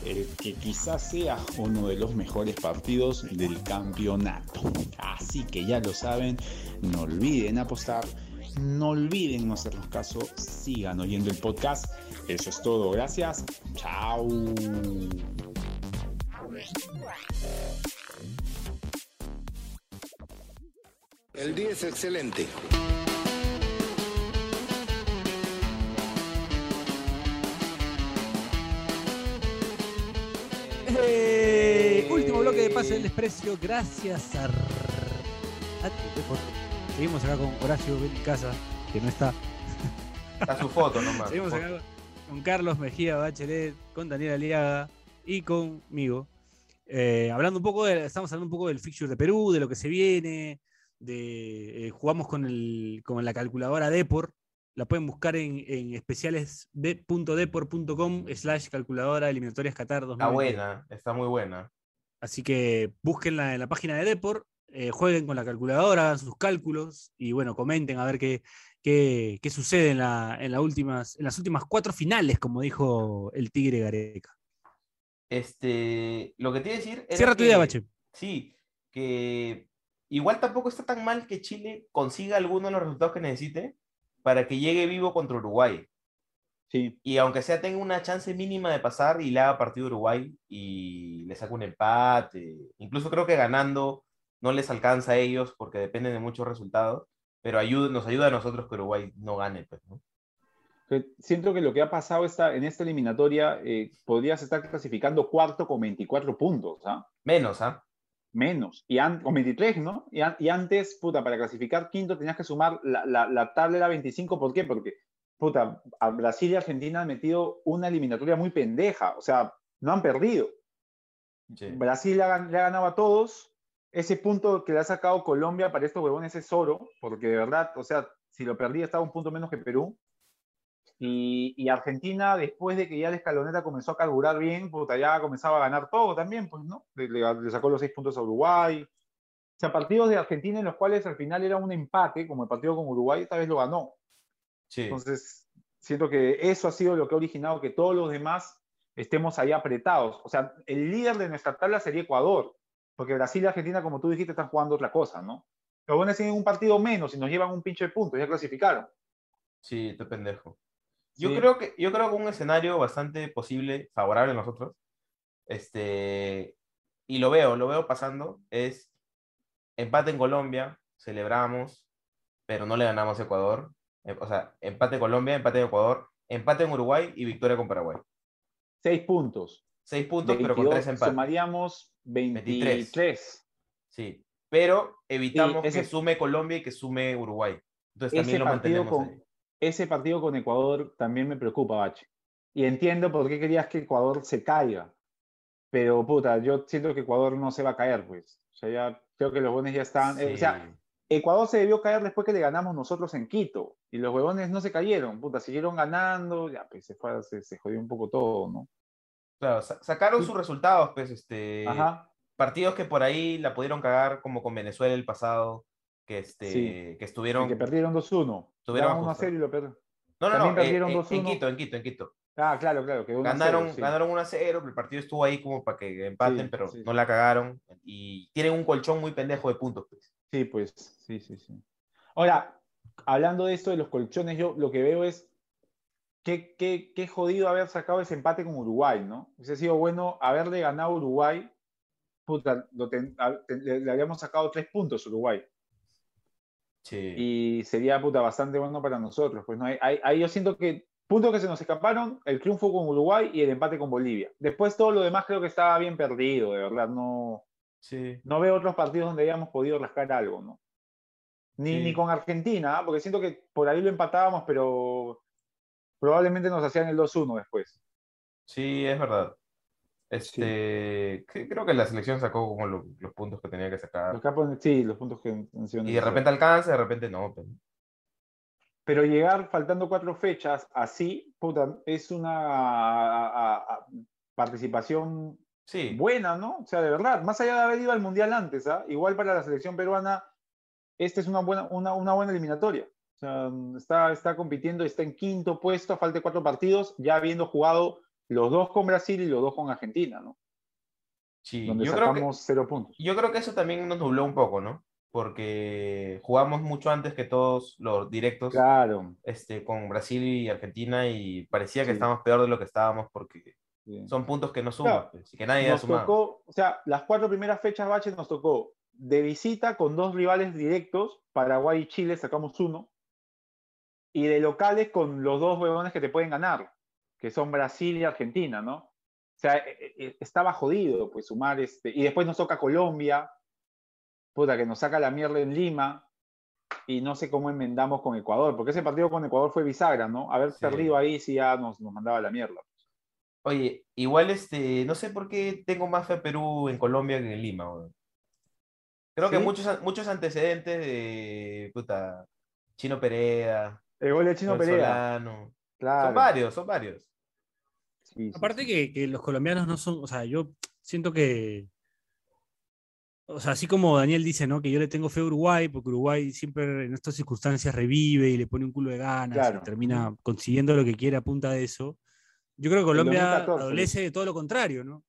[0.05, 4.61] el que quizás sea uno de los mejores partidos del campeonato.
[4.97, 6.37] Así que ya lo saben,
[6.81, 8.05] no olviden apostar,
[8.59, 11.85] no olviden no hacernos caso, sigan oyendo el podcast.
[12.27, 13.43] Eso es todo, gracias,
[13.75, 14.27] chao.
[21.33, 22.47] El día es excelente.
[32.09, 34.49] Último bloque de Pase del Desprecio, gracias a...
[36.95, 37.95] Seguimos acá con Horacio
[38.25, 38.51] Casa,
[38.91, 39.33] que no está.
[40.39, 41.29] A su foto nomás.
[41.29, 41.79] Seguimos acá
[42.27, 44.89] con Carlos Mejía Bachelet, con Daniel Aliaga
[45.25, 46.27] y conmigo.
[46.87, 49.69] Eh, hablando un poco de, estamos hablando un poco del fixture de Perú, de lo
[49.69, 50.59] que se viene,
[50.99, 54.33] de eh, jugamos con, el, con la calculadora Deport
[54.77, 60.55] La pueden buscar en, en especiales.depor.com slash calculadora eliminatorias Qatar Está 2020.
[60.55, 61.71] buena, está muy buena.
[62.21, 66.37] Así que búsquenla en la página de Depor, eh, jueguen con la calculadora, hagan sus
[66.37, 68.43] cálculos y bueno, comenten a ver qué,
[68.83, 73.31] qué, qué sucede en, la- en, la últimas, en las últimas cuatro finales, como dijo
[73.33, 74.37] el Tigre Gareca.
[75.29, 77.83] Este, lo que te iba a decir Cierra tu idea, Bache.
[78.13, 78.55] Sí,
[78.91, 79.67] que
[80.09, 83.75] igual tampoco está tan mal que Chile consiga alguno de los resultados que necesite
[84.23, 85.87] para que llegue vivo contra Uruguay.
[86.69, 89.89] Sí, Y aunque sea tenga una chance mínima de pasar y le haga partido a
[89.89, 92.57] Uruguay y le saca un empate.
[92.77, 94.03] Incluso creo que ganando
[94.41, 97.07] no les alcanza a ellos porque dependen de muchos resultados,
[97.41, 99.65] pero ayuda, nos ayuda a nosotros que Uruguay no gane.
[100.87, 105.29] Pues, siento que lo que ha pasado esta, en esta eliminatoria, eh, podrías estar clasificando
[105.29, 107.07] cuarto con 24 puntos, ¿ah?
[107.23, 107.83] Menos, ¿ah?
[108.33, 108.85] Menos.
[108.87, 110.05] Y con 23, ¿no?
[110.11, 113.77] Y, an- y antes, puta, para clasificar quinto tenías que sumar la, la, la tabla
[113.77, 114.39] era 25.
[114.39, 114.63] ¿Por qué?
[114.63, 114.93] Porque,
[115.37, 119.15] puta, a Brasil y Argentina han metido una eliminatoria muy pendeja.
[119.17, 120.49] O sea, no han perdido.
[121.55, 121.67] Sí.
[121.71, 123.53] Brasil le ha, le ha ganado a todos.
[123.91, 127.71] Ese punto que le ha sacado Colombia para estos huevones es oro, porque de verdad,
[127.77, 129.97] o sea, si lo perdía estaba un punto menos que Perú.
[130.99, 135.19] Y, y Argentina, después de que ya la escaloneta comenzó a carburar bien, puta, ya
[135.21, 136.85] comenzaba a ganar todo también, pues, ¿no?
[136.95, 138.81] Le, sacó los seis puntos a Uruguay.
[138.83, 142.49] O sea, partidos de Argentina en los cuales al final era un empate, como el
[142.49, 143.93] partido con Uruguay, esta vez lo ganó.
[144.67, 144.83] Sí.
[144.83, 145.47] Entonces,
[145.79, 148.59] siento que eso ha sido lo que ha originado que todos los demás
[148.95, 150.19] estemos ahí apretados.
[150.23, 152.55] O sea, el líder de nuestra tabla sería Ecuador,
[152.95, 155.45] porque Brasil y Argentina, como tú dijiste, están jugando otra cosa, ¿no?
[155.85, 158.87] Los buenos tienen un partido menos y nos llevan un pinche de puntos, ya clasificaron.
[159.61, 160.57] Sí, este pendejo.
[161.17, 161.35] Yo Sí.
[161.37, 164.75] creo que, yo creo que un escenario bastante posible, favorable a nosotros,
[165.47, 166.55] este,
[167.09, 168.91] y lo veo, lo veo pasando, es
[169.77, 171.87] empate en Colombia, celebramos,
[172.47, 173.71] pero no le ganamos a Ecuador.
[174.05, 177.67] Eh, O sea, empate en Colombia, empate en Ecuador, empate en Uruguay y victoria con
[177.67, 177.97] Paraguay.
[178.83, 179.65] Seis puntos.
[179.83, 181.11] Seis puntos, pero con 22, tres empates.
[181.13, 182.75] Sumaríamos 23.
[182.75, 183.49] 23.
[183.89, 187.57] Sí, pero evitamos ese- que sume Colombia y que sume Uruguay.
[187.95, 189.23] Entonces también lo mantenemos con, ahí.
[189.59, 192.07] Ese partido con Ecuador también me preocupa, Bache.
[192.53, 194.93] Y entiendo por qué querías que Ecuador se caiga.
[195.69, 198.39] Pero, puta, yo siento que Ecuador no se va a caer, pues.
[198.53, 200.19] O sea, ya creo que los buenos ya están.
[200.19, 200.73] eh, o sea.
[201.09, 203.77] Ecuador se debió caer después que le ganamos nosotros en Quito.
[203.91, 207.57] Y los huevones no se cayeron, puta, siguieron ganando, ya, pues se, fue, se, se
[207.57, 208.67] jodió un poco todo, ¿no?
[209.39, 212.11] Claro, sa- sacaron sus resultados, pues, este, Ajá.
[212.35, 215.65] partidos que por ahí la pudieron cagar, como con Venezuela el pasado,
[216.05, 216.61] que, este, Sí.
[216.63, 217.47] que Y estuvieron...
[217.47, 218.49] que perdieron 2-1.
[218.67, 219.29] Tuvieron Estaban 1 a ajustado.
[219.31, 219.77] 0 y lo perdieron.
[220.19, 221.31] No, no, también no, eh, perdieron eh, en 2-1.
[221.31, 222.13] Quito, en Quito, en Quito.
[222.35, 223.05] Ah, claro, claro.
[223.05, 223.81] Que 1 a 0, Ganaron, sí.
[223.81, 226.83] ganaron 1 a 0, el partido estuvo ahí como para que empaten, Sí, pero sí,
[226.85, 227.61] no la cagaron.
[227.83, 230.13] Y tienen un colchón muy pendejo de puntos, pues.
[230.31, 231.63] Sí, pues, sí, sí, sí.
[232.15, 232.59] Ahora,
[233.05, 235.31] hablando de esto de los colchones, yo lo que veo es
[236.23, 239.31] qué, qué, qué jodido haber sacado ese empate con Uruguay, ¿no?
[239.37, 241.49] Hubiese sido bueno haberle ganado a Uruguay.
[242.25, 245.43] Puta, lo ten- a- te- le, le habíamos sacado tres puntos a Uruguay.
[246.89, 247.13] Sí.
[247.17, 249.43] Y sería, puta, bastante bueno para nosotros.
[249.45, 252.71] Pues no hay, hay- ahí yo siento que puntos que se nos escaparon, el triunfo
[252.71, 254.31] con Uruguay y el empate con Bolivia.
[254.39, 256.87] Después todo lo demás creo que estaba bien perdido, de verdad.
[256.87, 257.43] No,
[257.81, 258.19] sí.
[258.23, 260.59] no veo otros partidos donde hayamos podido rascar algo, ¿no?
[261.57, 261.83] Ni, Sí.
[261.83, 262.85] ni con Argentina, ¿ah?
[262.85, 265.21] porque siento que por ahí lo empatábamos, pero
[265.99, 267.81] probablemente nos hacían el 2-1 después.
[268.45, 269.35] Sí, es verdad.
[270.09, 274.13] Este, creo que la selección sacó como lo- los puntos que tenía que sacar.
[274.13, 277.33] Los capos, sí, los puntos que sido Y de repente alcanza, de repente no.
[277.33, 277.47] pues.
[278.85, 283.87] Pero llegar faltando cuatro fechas así, puta, es una a- a- a-
[284.33, 286.59] participación Sí, buena, ¿no?
[286.59, 288.85] O sea, de verdad, más allá de haber ido al Mundial antes, ¿ah?
[288.87, 290.23] igual para la selección peruana,
[290.97, 292.87] esta es una buena, una, una buena eliminatoria.
[293.15, 297.15] O sea, está, está compitiendo, está en quinto puesto, a falta de cuatro partidos, ya
[297.17, 297.99] habiendo jugado
[298.29, 300.37] los dos con Brasil y los dos con Argentina, ¿no?
[301.41, 301.65] sí.
[301.65, 302.95] Donde Yo creo que, sacamos cero puntos.
[302.99, 304.83] yo creo que eso también nos nubló un poco, ¿no?
[305.11, 309.15] Porque jugamos mucho antes que todos los directos Claro.
[309.23, 311.93] este, con Brasil y Argentina y parecía que Sí.
[311.93, 313.55] estábamos peor de lo que estábamos porque
[314.07, 315.09] son puntos que no suman Claro.
[315.11, 316.01] pues, que nadie ha Nos sumado.
[316.01, 320.53] tocó, o sea, las cuatro primeras fechas Bache nos tocó de visita con dos rivales
[320.53, 322.89] directos, Paraguay y Chile sacamos uno,
[324.11, 326.73] y de locales con los dos huevones que te pueden ganar,
[327.17, 328.75] que son Brasil y Argentina, ¿no?
[328.77, 333.29] O sea, e- e- estaba jodido, pues, sumar este, y después nos toca Colombia,
[334.33, 336.03] puta, que nos saca la mierda en Lima,
[336.85, 340.31] y no sé cómo enmendamos con Ecuador, porque ese partido con Ecuador fue bisagra, ¿no?
[340.31, 340.57] Haber Sí.
[340.61, 342.59] perdido ahí sí ya nos, nos mandaba la mierda.
[343.43, 347.33] Oye, igual este, no sé por qué tengo más fe a Perú en Colombia que
[347.33, 347.89] en Lima.
[349.15, 352.25] Creo que muchos, muchos antecedentes de puta,
[352.75, 354.75] Chino Pereda, El gol de Chino Perea.
[355.19, 355.53] Solano.
[355.77, 356.07] Claro.
[356.07, 357.07] Son varios, son varios.
[358.03, 358.67] Sí, Aparte sí.
[358.67, 360.51] que, que los colombianos no son, o sea, yo
[360.81, 361.67] siento que,
[363.27, 364.61] o sea, así como Daniel dice, ¿no?
[364.61, 368.37] Que yo le tengo fe a Uruguay, porque Uruguay siempre en estas circunstancias revive y
[368.37, 369.59] le pone un culo de ganas Claro.
[369.59, 371.97] y termina consiguiendo lo que quiere a punta de eso.
[372.55, 375.03] Yo creo que Colombia 2014, adolece de todo lo contrario, ¿no?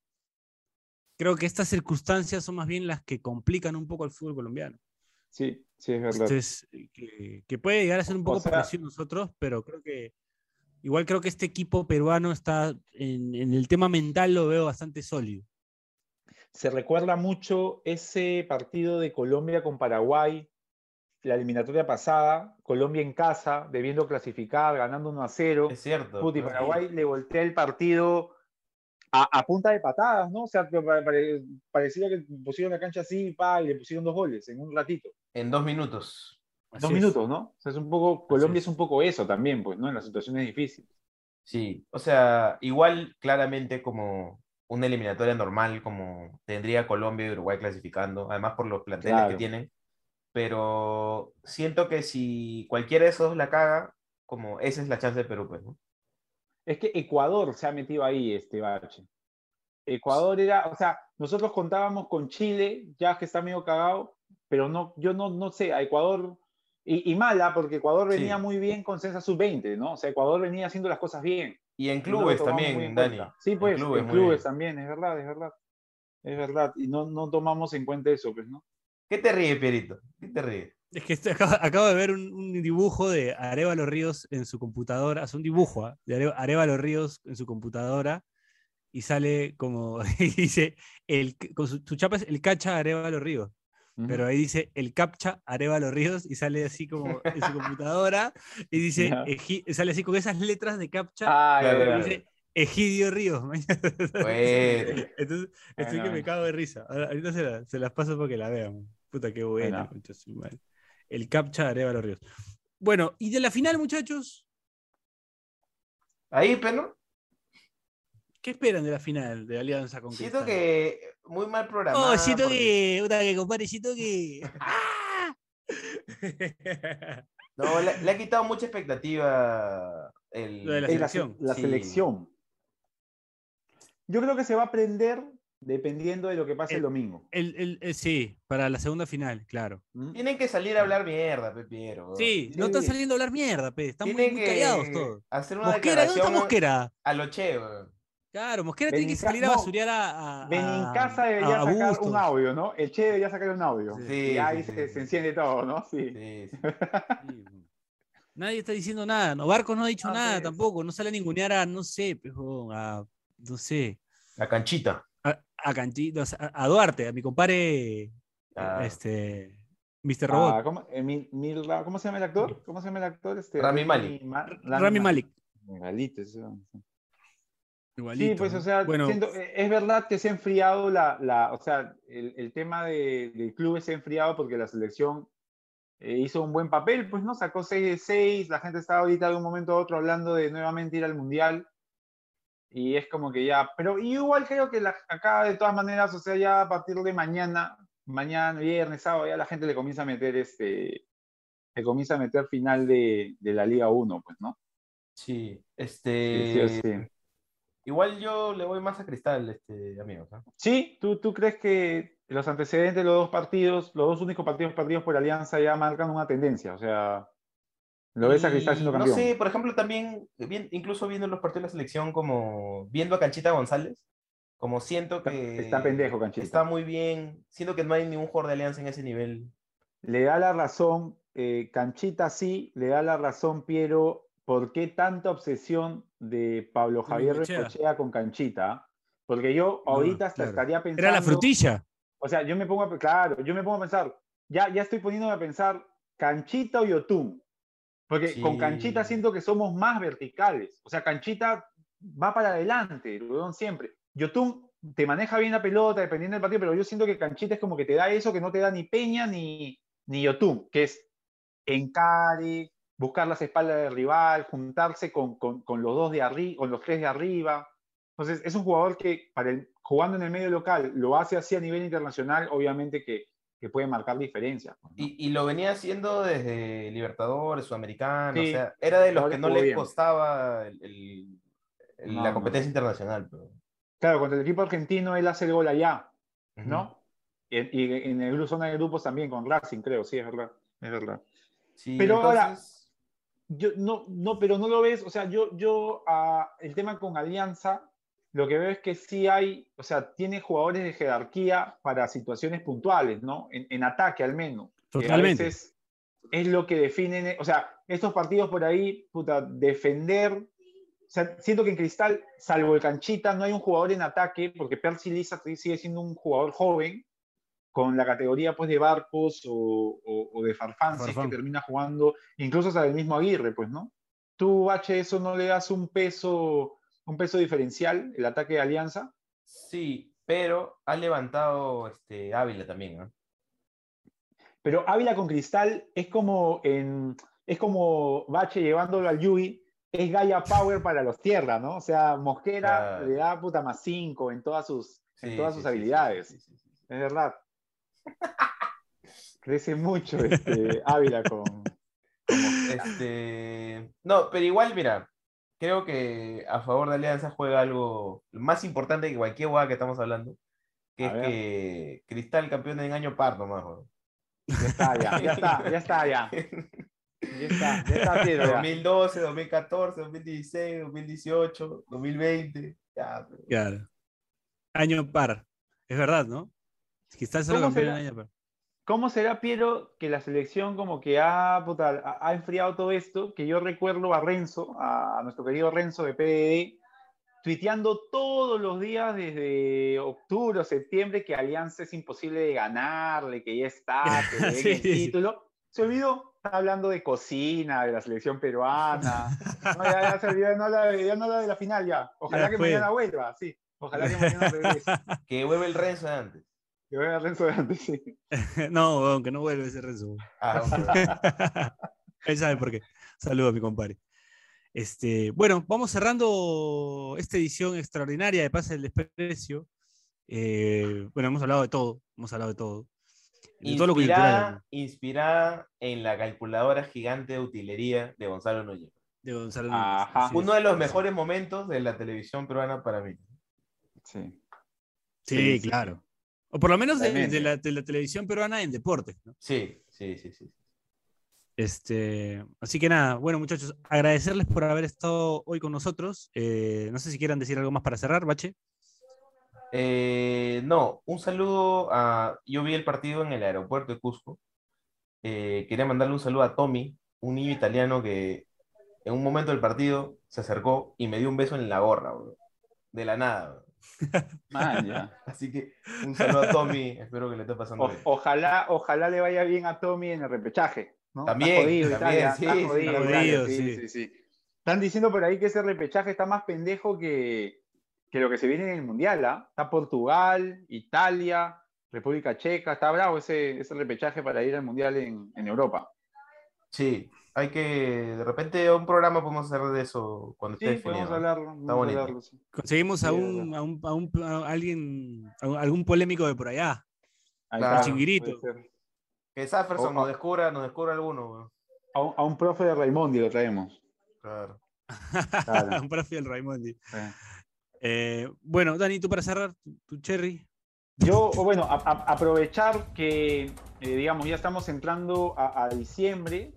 [1.17, 4.77] Creo que estas circunstancias son más bien las que complican un poco al fútbol colombiano.
[5.29, 6.21] Sí, sí, es verdad.
[6.21, 9.63] Entonces, que, que puede llegar a ser un O poco sea- parecido a nosotros, pero
[9.63, 10.13] creo que
[10.83, 15.01] igual creo que este equipo peruano está en, en el tema mental lo veo bastante
[15.01, 15.43] sólido.
[16.53, 20.49] Se recuerda mucho ese partido de Colombia con Paraguay,
[21.21, 25.67] la eliminatoria pasada, Colombia en casa, debiendo clasificar, ganando 1 a 0.
[25.71, 26.21] Es cierto.
[26.21, 26.45] Puti, Sí.
[26.45, 28.31] Paraguay le voltea el partido
[29.11, 30.43] a, a punta de patadas, ¿no?
[30.43, 34.03] O sea, que pare- pare- parecía que pusieron la cancha así pa, y le pusieron
[34.05, 35.09] dos goles en un ratito.
[35.33, 36.38] En dos minutos.
[36.71, 37.01] Así dos es.
[37.01, 37.37] minutos, ¿no?
[37.39, 38.61] O sea, es un poco, Colombia es.
[38.61, 39.87] es un poco eso también, pues, ¿no?
[39.89, 40.89] En las situaciones difíciles.
[41.43, 48.29] Sí, o sea, igual claramente como una eliminatoria normal, como tendría Colombia y Uruguay clasificando,
[48.31, 49.27] además por los planteles Claro.
[49.27, 49.71] que tienen,
[50.33, 53.95] pero siento que si cualquiera de esos la caga,
[54.25, 55.77] como esa es la chance de Perú, pues, ¿no?
[56.65, 59.03] Es que Ecuador se ha metido ahí, este bache.
[59.85, 64.17] Ecuador era, o sea, nosotros contábamos con Chile, ya que está medio cagado,
[64.49, 66.37] pero no, yo no, no sé, a Ecuador,
[66.85, 68.41] y, y mala, porque Ecuador venía Sí.
[68.41, 69.93] muy bien con César Sub-20, ¿no?
[69.93, 71.57] O sea, Ecuador venía haciendo las cosas bien.
[71.77, 73.19] Y en clubes también, en Dani.
[73.39, 75.51] Sí, pues, en clubes también, es verdad, es verdad.
[76.23, 78.65] Es verdad, y no, no tomamos en cuenta eso, pues, ¿no?
[79.09, 79.99] ¿Qué te ríe, Pierito?
[80.19, 80.73] ¿Qué te ríe?
[80.91, 84.59] Es que este- acabo, acabo de ver un, un dibujo de Arevalo Ríos en su
[84.59, 85.97] computadora, hace un dibujo ¿ah?
[86.05, 88.23] de Are- Arevalo Ríos en su computadora
[88.91, 90.75] y sale como, y dice,
[91.07, 93.51] el, con su, su chapa es el cacha Arevalo Ríos,
[94.07, 98.33] pero ahí dice el captcha Arevalo Ríos y sale así como en su computadora
[98.69, 99.11] y dice,
[99.73, 102.03] sale así con esas letras de captcha Ah, Claro, claro.
[102.03, 103.43] dice Egidio Ríos.
[104.13, 105.03] Bueno.
[105.17, 106.85] Entonces, estoy que me cago de risa.
[106.89, 108.87] Ahora- Ahorita se, la- se las paso para que la vean.
[109.09, 109.85] Puta, qué buena.
[109.91, 110.01] Bueno.
[110.41, 110.59] madre.
[111.09, 112.19] El captcha de Arevalo Ríos.
[112.79, 114.45] Bueno, y de la final, muchachos,
[116.31, 116.98] Ahí, pero ¿no?
[118.41, 122.13] ¿Qué esperan de la final de Alianza con siento que muy mal programado.
[122.13, 122.99] Oh, siento que.
[123.01, 124.41] Puta, que compadre, siento que.
[124.59, 125.35] ¡Ah!
[127.57, 131.35] No, le, le ha quitado mucha expectativa el, Lo de la se- selección.
[131.41, 131.61] La Sí.
[131.61, 132.29] selección.
[134.07, 135.21] Yo creo que se va a aprender
[135.59, 137.27] dependiendo de lo que pase el El- domingo.
[137.31, 139.83] El- el- el- sí, para la segunda final, claro.
[139.91, 140.13] ¿Mm?
[140.13, 142.15] Tienen que salir a hablar mierda, Pepiero.
[142.15, 143.89] Sí, no están saliendo a hablar mierda, pe.
[143.89, 145.23] Están muy, muy callados todos.
[145.29, 146.93] hacer una Mosquera, ¿dónde está Mosquera?
[147.03, 147.91] a lo che, weón.
[148.31, 150.43] Claro, Mosquera tiene que salir a no, basurear a.
[150.43, 152.07] a Benincasa a- debería a sacar Bustos.
[152.07, 152.73] un audio, ¿no?
[152.75, 153.95] El Che debería sacar un audio.
[154.07, 154.93] Sí, y ahí sí, se, sí.
[154.93, 155.83] se enciende todo, ¿no?
[155.89, 155.97] Sí.
[156.13, 156.59] Sí, sí.
[157.27, 157.65] Sí,
[158.35, 159.33] Nadie está diciendo nada.
[159.35, 160.83] No, Barcos no ha dicho No, nada tampoco.
[160.83, 163.05] No sale a ningunear a, no sé, pejo, a,
[163.39, 163.99] no sé,
[164.37, 165.03] La canchita.
[165.23, 165.73] a, a
[166.25, 168.11] sea, a, a Duarte, a mi compadre,
[168.55, 168.85] Ah.
[168.85, 169.57] este,
[170.03, 170.27] Mr.
[170.29, 171.01] Robot, Ah, ¿cómo, eh,
[171.83, 172.61] ¿cómo se llama el actor?
[172.65, 173.37] ¿Cómo se llama el actor?
[173.39, 174.21] Este, Rami Malek.
[174.23, 175.27] Ma- Rami Malik.
[175.67, 176.57] Igualito, eso.
[177.97, 181.51] Igualito, Sí, pues, o sea, bueno, siento- es verdad que se ha enfriado la, la
[181.53, 185.27] o sea, el, el tema de, del club se ha enfriado porque la selección
[185.99, 187.35] eh, hizo un buen papel, pues, ¿no?
[187.35, 190.49] Sacó 6 de 6, la gente está ahorita de un momento a otro hablando de
[190.49, 191.67] nuevamente ir al Mundial,
[192.71, 196.19] y es como que ya, pero igual creo que la- acá de todas maneras, o
[196.19, 200.05] sea, ya a partir de mañana, mañana, viernes, sábado, ya la gente le comienza a
[200.05, 201.05] meter este,
[201.75, 204.57] le comienza a meter final de, de la Liga 1, pues, ¿no?
[205.13, 206.45] Sí, este.
[206.53, 207.09] sí o sí.
[207.85, 210.29] Igual yo le voy más a Cristal, este, amigos.
[210.33, 210.43] ¿ah?
[210.57, 214.73] Sí, ¿tú, tú crees que los antecedentes de los dos partidos, los dos únicos partidos
[214.73, 216.73] perdidos por Alianza ya marcan una tendencia?
[216.73, 217.27] O sea,
[218.13, 219.09] ¿lo ves a Cristal siendo campeón?
[219.09, 223.15] No sé, por ejemplo, también, bien- incluso viendo los partidos de la selección, como viendo
[223.15, 223.97] a Canchita González,
[224.57, 225.57] como siento que.
[225.59, 226.45] está pendejo, Canchita.
[226.45, 227.45] Está muy bien.
[227.49, 229.49] Siento que no hay ningún jugador de Alianza en ese nivel.
[230.01, 235.29] Le da la razón, eh, Canchita sí, le da la razón Piero, ¿por qué tanta
[235.29, 237.37] obsesión de Pablo Javier.
[237.37, 238.89] Bengoechea con Canchita?
[239.27, 240.49] Porque yo ahorita hasta claro.
[240.49, 241.07] estaría pensando...
[241.07, 241.85] era la frutilla.
[242.17, 244.97] O sea, yo me pongo a, claro, yo me pongo a pensar, ya, ya estoy
[244.97, 245.85] poniéndome a pensar,
[246.17, 247.39] Canchita o Yotun.
[248.07, 248.57] Porque con.
[248.57, 250.81] Canchita siento que somos más verticales.
[250.83, 251.69] O sea, Canchita
[252.01, 253.21] va para adelante,
[253.51, 253.97] siempre.
[254.15, 257.59] Yotun te maneja bien la pelota dependiendo del partido, pero yo siento que Canchita es
[257.59, 260.85] como que te da eso que no te da ni Peña ni, ni Yotun, que
[260.85, 261.07] es
[261.67, 266.69] encare, buscar las espaldas del rival, juntarse con, con- con los dos de arriba, con
[266.69, 267.67] los tres de arriba.
[268.17, 271.55] Entonces, es un jugador que para el, jugando en el medio local lo hace así
[271.55, 273.25] a nivel internacional, obviamente que
[273.61, 274.77] que puede marcar diferencias.
[274.81, 275.03] pues, ¿no?
[275.03, 279.37] Y, y lo venía haciendo desde Libertadores, Sudamericano, Sí, o sea, era de los que
[279.37, 279.75] no le bien.
[279.75, 281.41] costaba el- el-
[281.97, 282.35] el- No, la no.
[282.35, 283.27] competencia internacional.
[283.29, 283.49] Pero,
[283.99, 286.09] Claro, contra el equipo argentino él hace el gol allá.
[286.55, 287.03] ¿no?
[287.49, 290.51] Y, y en el zona de grupos también con Racing, creo, sí, es verdad.
[290.79, 291.21] Es verdad.
[291.75, 292.55] Sí, Pero ahora-
[293.49, 297.17] Yo, no, no, pero no lo ves, o sea, yo, yo ah, el tema con
[297.17, 297.89] Alianza,
[298.31, 302.61] lo que veo es que sí hay, o sea, tiene jugadores de jerarquía para situaciones
[302.61, 303.47] puntuales, ¿no?
[303.51, 304.69] En, en ataque al menos.
[304.91, 305.45] que a Totalmente.
[305.45, 305.75] veces
[306.31, 310.33] es lo que definen, o sea, estos partidos por ahí, puta, defender.
[310.33, 314.53] O sea, siento que en Cristal, salvo el Canchita, no hay un jugador en ataque,
[314.55, 317.03] porque Percy Lisa sigue siendo un jugador joven,
[317.79, 319.53] con la categoría pues, de Barcos o,
[320.05, 321.29] o- o de Farfán, si es Farfán.
[321.29, 323.93] que termina jugando, incluso hasta el mismo Aguirre, pues, ¿no?
[324.35, 329.13] Tú, H, eso no le das un peso, un peso diferencial, el ataque de Alianza.
[329.43, 333.11] sí, pero ha levantado este, Ávila también, ¿no?
[334.61, 337.15] Pero Ávila con Cristal es como en,
[337.47, 341.77] es como Bache llevándolo al Yui, es Gaia Power para los tierras, ¿no?
[341.77, 345.63] O sea, Mosquera le da puta más 5 en todas sus, en todas sí, sus
[345.63, 346.27] sí, habilidades.
[346.27, 346.69] sí, sí, sí, sí.
[346.89, 347.33] Es verdad.
[349.41, 351.43] Crece mucho este Ávila con.
[352.27, 355.09] Este, no, pero igual, mira,
[355.59, 359.99] creo que a favor de Alianza juega algo más importante que cualquier hueá que estamos
[359.99, 360.35] hablando,
[360.95, 361.23] que A es ver.
[361.25, 363.89] que Cristal campeón en año par nomás, weón.
[364.47, 366.29] Ya está, ya, ya está, ya está, ya.
[366.31, 368.53] Ya está, ya está, Piero, ya.
[368.55, 373.89] 2012, 2014, 2016, 2018, 2020, ya, pero- Claro.
[374.73, 375.45] Año par.
[375.87, 376.51] Es verdad, ¿no?
[377.17, 378.07] Quizás solo ¿Cómo campeón en será?
[378.07, 378.27] año par.
[378.85, 383.33] ¿Cómo será, Piero, que la selección como que ha, puta, ha- ha enfriado todo esto?
[383.35, 386.79] Que yo recuerdo a Renzo, a, nuestro querido Renzo de PDD,
[387.43, 393.57] tuiteando todos los días desde octubre o septiembre que Alianza es imposible de ganarle, que
[393.57, 394.91] ya está, que le Sí, el sí.
[395.05, 395.51] título.
[395.69, 399.27] Se olvidó, está hablando de cocina, de la selección peruana.
[399.77, 402.09] No, ya, ya se olvidó, no la, ya no la de la final ya.
[402.19, 402.69] Ojalá Ya que fue.
[402.69, 403.55] mañana vuelva, sí.
[403.77, 404.91] Ojalá que mañana regrese.
[405.27, 406.43] que vuelve el Renzo de antes.
[406.89, 408.17] Que vea Renzo de antes, sí.
[408.71, 410.15] no, aunque no vuelve ese Renzo.
[410.41, 410.63] Ah.
[412.25, 412.81] Él sabe por qué.
[413.19, 413.97] Saludos a mi compadre.
[414.73, 419.67] Este, bueno, vamos cerrando esta edición extraordinaria de Pase del Desprecio.
[420.27, 422.87] Eh, bueno, hemos hablado de todo, hemos hablado de todo.
[423.59, 428.91] De todo lo inspirada, coyuntural inspirada en la calculadora gigante de utilería de Gonzalo Núñez.
[429.21, 430.29] de Gonzalo Núñez, Ajá.
[430.33, 433.15] Uno de los mejores momentos de la televisión peruana para mí.
[434.05, 434.19] Sí.
[435.25, 436.03] Sí, Sí, sí, claro.
[436.49, 439.15] O por lo menos de, la, de la televisión peruana en deportes.
[439.23, 439.35] ¿no?
[439.39, 440.51] Sí, sí, sí, sí.
[441.55, 446.31] Este, así que nada, bueno muchachos, agradecerles por haber estado hoy con nosotros.
[446.33, 448.55] Eh, no sé si quieran decir algo más para cerrar, Bache.
[449.71, 452.39] Eh, no, un saludo a...
[452.45, 454.39] Yo vi el partido en el aeropuerto de Cusco.
[455.21, 458.47] Eh, quería mandarle un saludo a Tommy, un niño italiano que
[459.03, 462.13] en un momento del partido se acercó y me dio un beso en la gorra,
[462.13, 462.37] bro.
[462.93, 463.49] De la nada.
[463.49, 463.68] bro.
[464.51, 465.17] Man, ya.
[465.25, 465.73] Así que
[466.05, 467.99] un saludo a Tommy, espero que le esté pasando O- bien.
[468.03, 470.95] ojalá, ojalá le vaya bien a Tommy en el repechaje.
[471.25, 473.75] También, jodido también, Italia, sí, está sí, jodido está Italia, jodido, sí, sí.
[473.75, 474.13] sí, sí.
[474.59, 477.61] Están diciendo por ahí que ese repechaje está más pendejo que,
[478.11, 479.25] que lo que se viene en el Mundial.
[479.25, 479.47] ¿ah?
[479.49, 481.61] Está Portugal, Italia,
[481.91, 482.73] República Checa.
[482.73, 485.91] Está bravo ese, ese repechaje para ir al Mundial en, en Europa.
[486.71, 487.09] Sí,
[487.39, 491.15] hay que, de repente, un programa podemos hacer de eso cuando Sí, esté podemos definido.
[491.29, 491.35] hablar.
[491.37, 491.99] podemos bonito.
[491.99, 492.39] hablarlo, sí.
[492.51, 496.85] Conseguimos a un, a un, a un- a alguien, a algún polémico de por allá.
[497.49, 497.75] Ahí Claro.
[497.77, 498.39] está, Chinguirito.
[499.35, 501.51] Que Safferson nos descubra, nos descubra alguno.
[501.95, 503.81] A un, a un profe de Raimondi lo traemos.
[504.21, 504.59] Claro.
[505.45, 505.81] Claro.
[505.81, 506.69] un profe del Raimondi.
[506.69, 507.11] Eh.
[507.81, 509.53] Eh, bueno, Dani, tú para cerrar,
[509.87, 510.45] tu, cherry.
[510.97, 513.45] Yo, bueno, a- a- aprovechar que,
[513.79, 516.53] eh, digamos, ya estamos entrando a, a diciembre,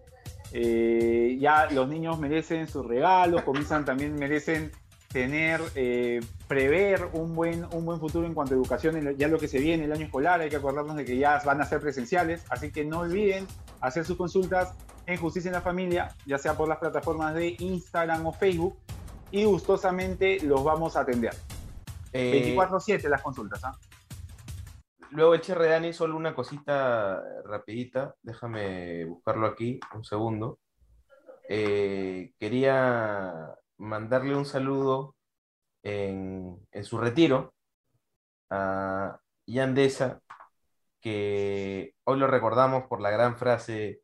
[0.53, 4.71] eh, ya los niños merecen sus regalos, comienzan también, merecen
[5.13, 9.49] tener, eh, prever un buen, un buen futuro en cuanto a educación, ya lo que
[9.49, 12.45] se viene, el año escolar, hay que acordarnos de que ya van a ser presenciales,
[12.49, 13.47] así que no olviden
[13.81, 14.75] hacer sus consultas
[15.07, 18.77] en Justicia en la Familia, ya sea por las plataformas de Instagram o Facebook,
[19.31, 21.35] y gustosamente los vamos a atender.
[22.13, 23.77] Eh, 24/7 las consultas, ¿ah?
[25.13, 30.59] Luego el Cherry Dani, solo una cosita rapidita, déjame buscarlo aquí, un segundo.
[31.51, 35.15] Eh, quería mandarle un saludo
[35.83, 37.53] en, en su retiro
[38.49, 40.23] a Yandesa,
[41.03, 44.01] que hoy lo recordamos por la gran frase,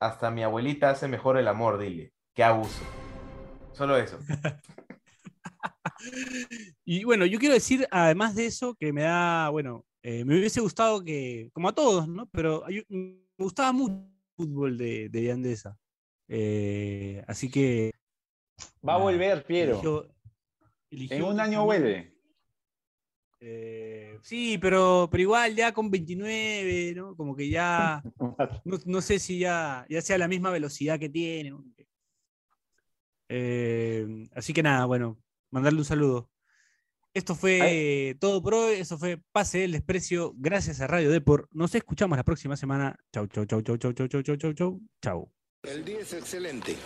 [0.00, 2.84] hasta mi abuelita hace mejor el amor, dile, qué abuso.
[3.72, 4.18] Solo eso.
[6.84, 10.60] Y bueno, yo quiero decir, además de eso, que me da, bueno, Eh, me hubiese
[10.60, 12.26] gustado que, como a todos, ¿no?
[12.30, 15.78] Pero hay- me gustaba mucho el fútbol de, de Yandesa.
[16.28, 17.92] Eh, así que.
[18.86, 19.74] Va a volver, Piero.
[19.74, 20.08] eligió-
[20.90, 22.12] eligió En un año vuelve.
[23.44, 27.16] Eh, sí, pero, pero igual ya con 29, ¿no?
[27.16, 28.02] Como que ya.
[28.64, 31.52] No, no sé si ya, ya sea la misma velocidad que tiene.
[33.28, 35.18] Eh, así que nada, bueno,
[35.50, 36.30] mandarle un saludo.
[37.14, 38.76] Esto fue todo por hoy.
[38.76, 40.32] Eso fue Pase del Desprecio.
[40.36, 41.48] Gracias a Radio Depor.
[41.52, 42.96] Nos escuchamos la próxima semana.
[43.12, 44.80] Chau, chau, chau, chau, chau, chau, chau, chau, chau, chau.
[45.02, 45.32] Chau.
[45.62, 46.76] El día es excelente.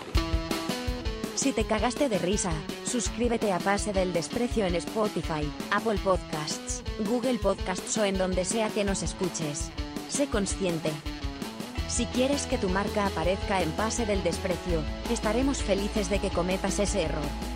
[1.36, 2.52] Si te cagaste de risa,
[2.84, 8.70] suscríbete a Pase del Desprecio en Spotify, Apple Podcasts, Google Podcasts o en donde sea
[8.70, 9.70] que nos escuches.
[10.08, 10.90] Sé consciente.
[11.88, 16.78] Si quieres que tu marca aparezca en Pase del Desprecio, estaremos felices de que cometas
[16.78, 17.55] ese error.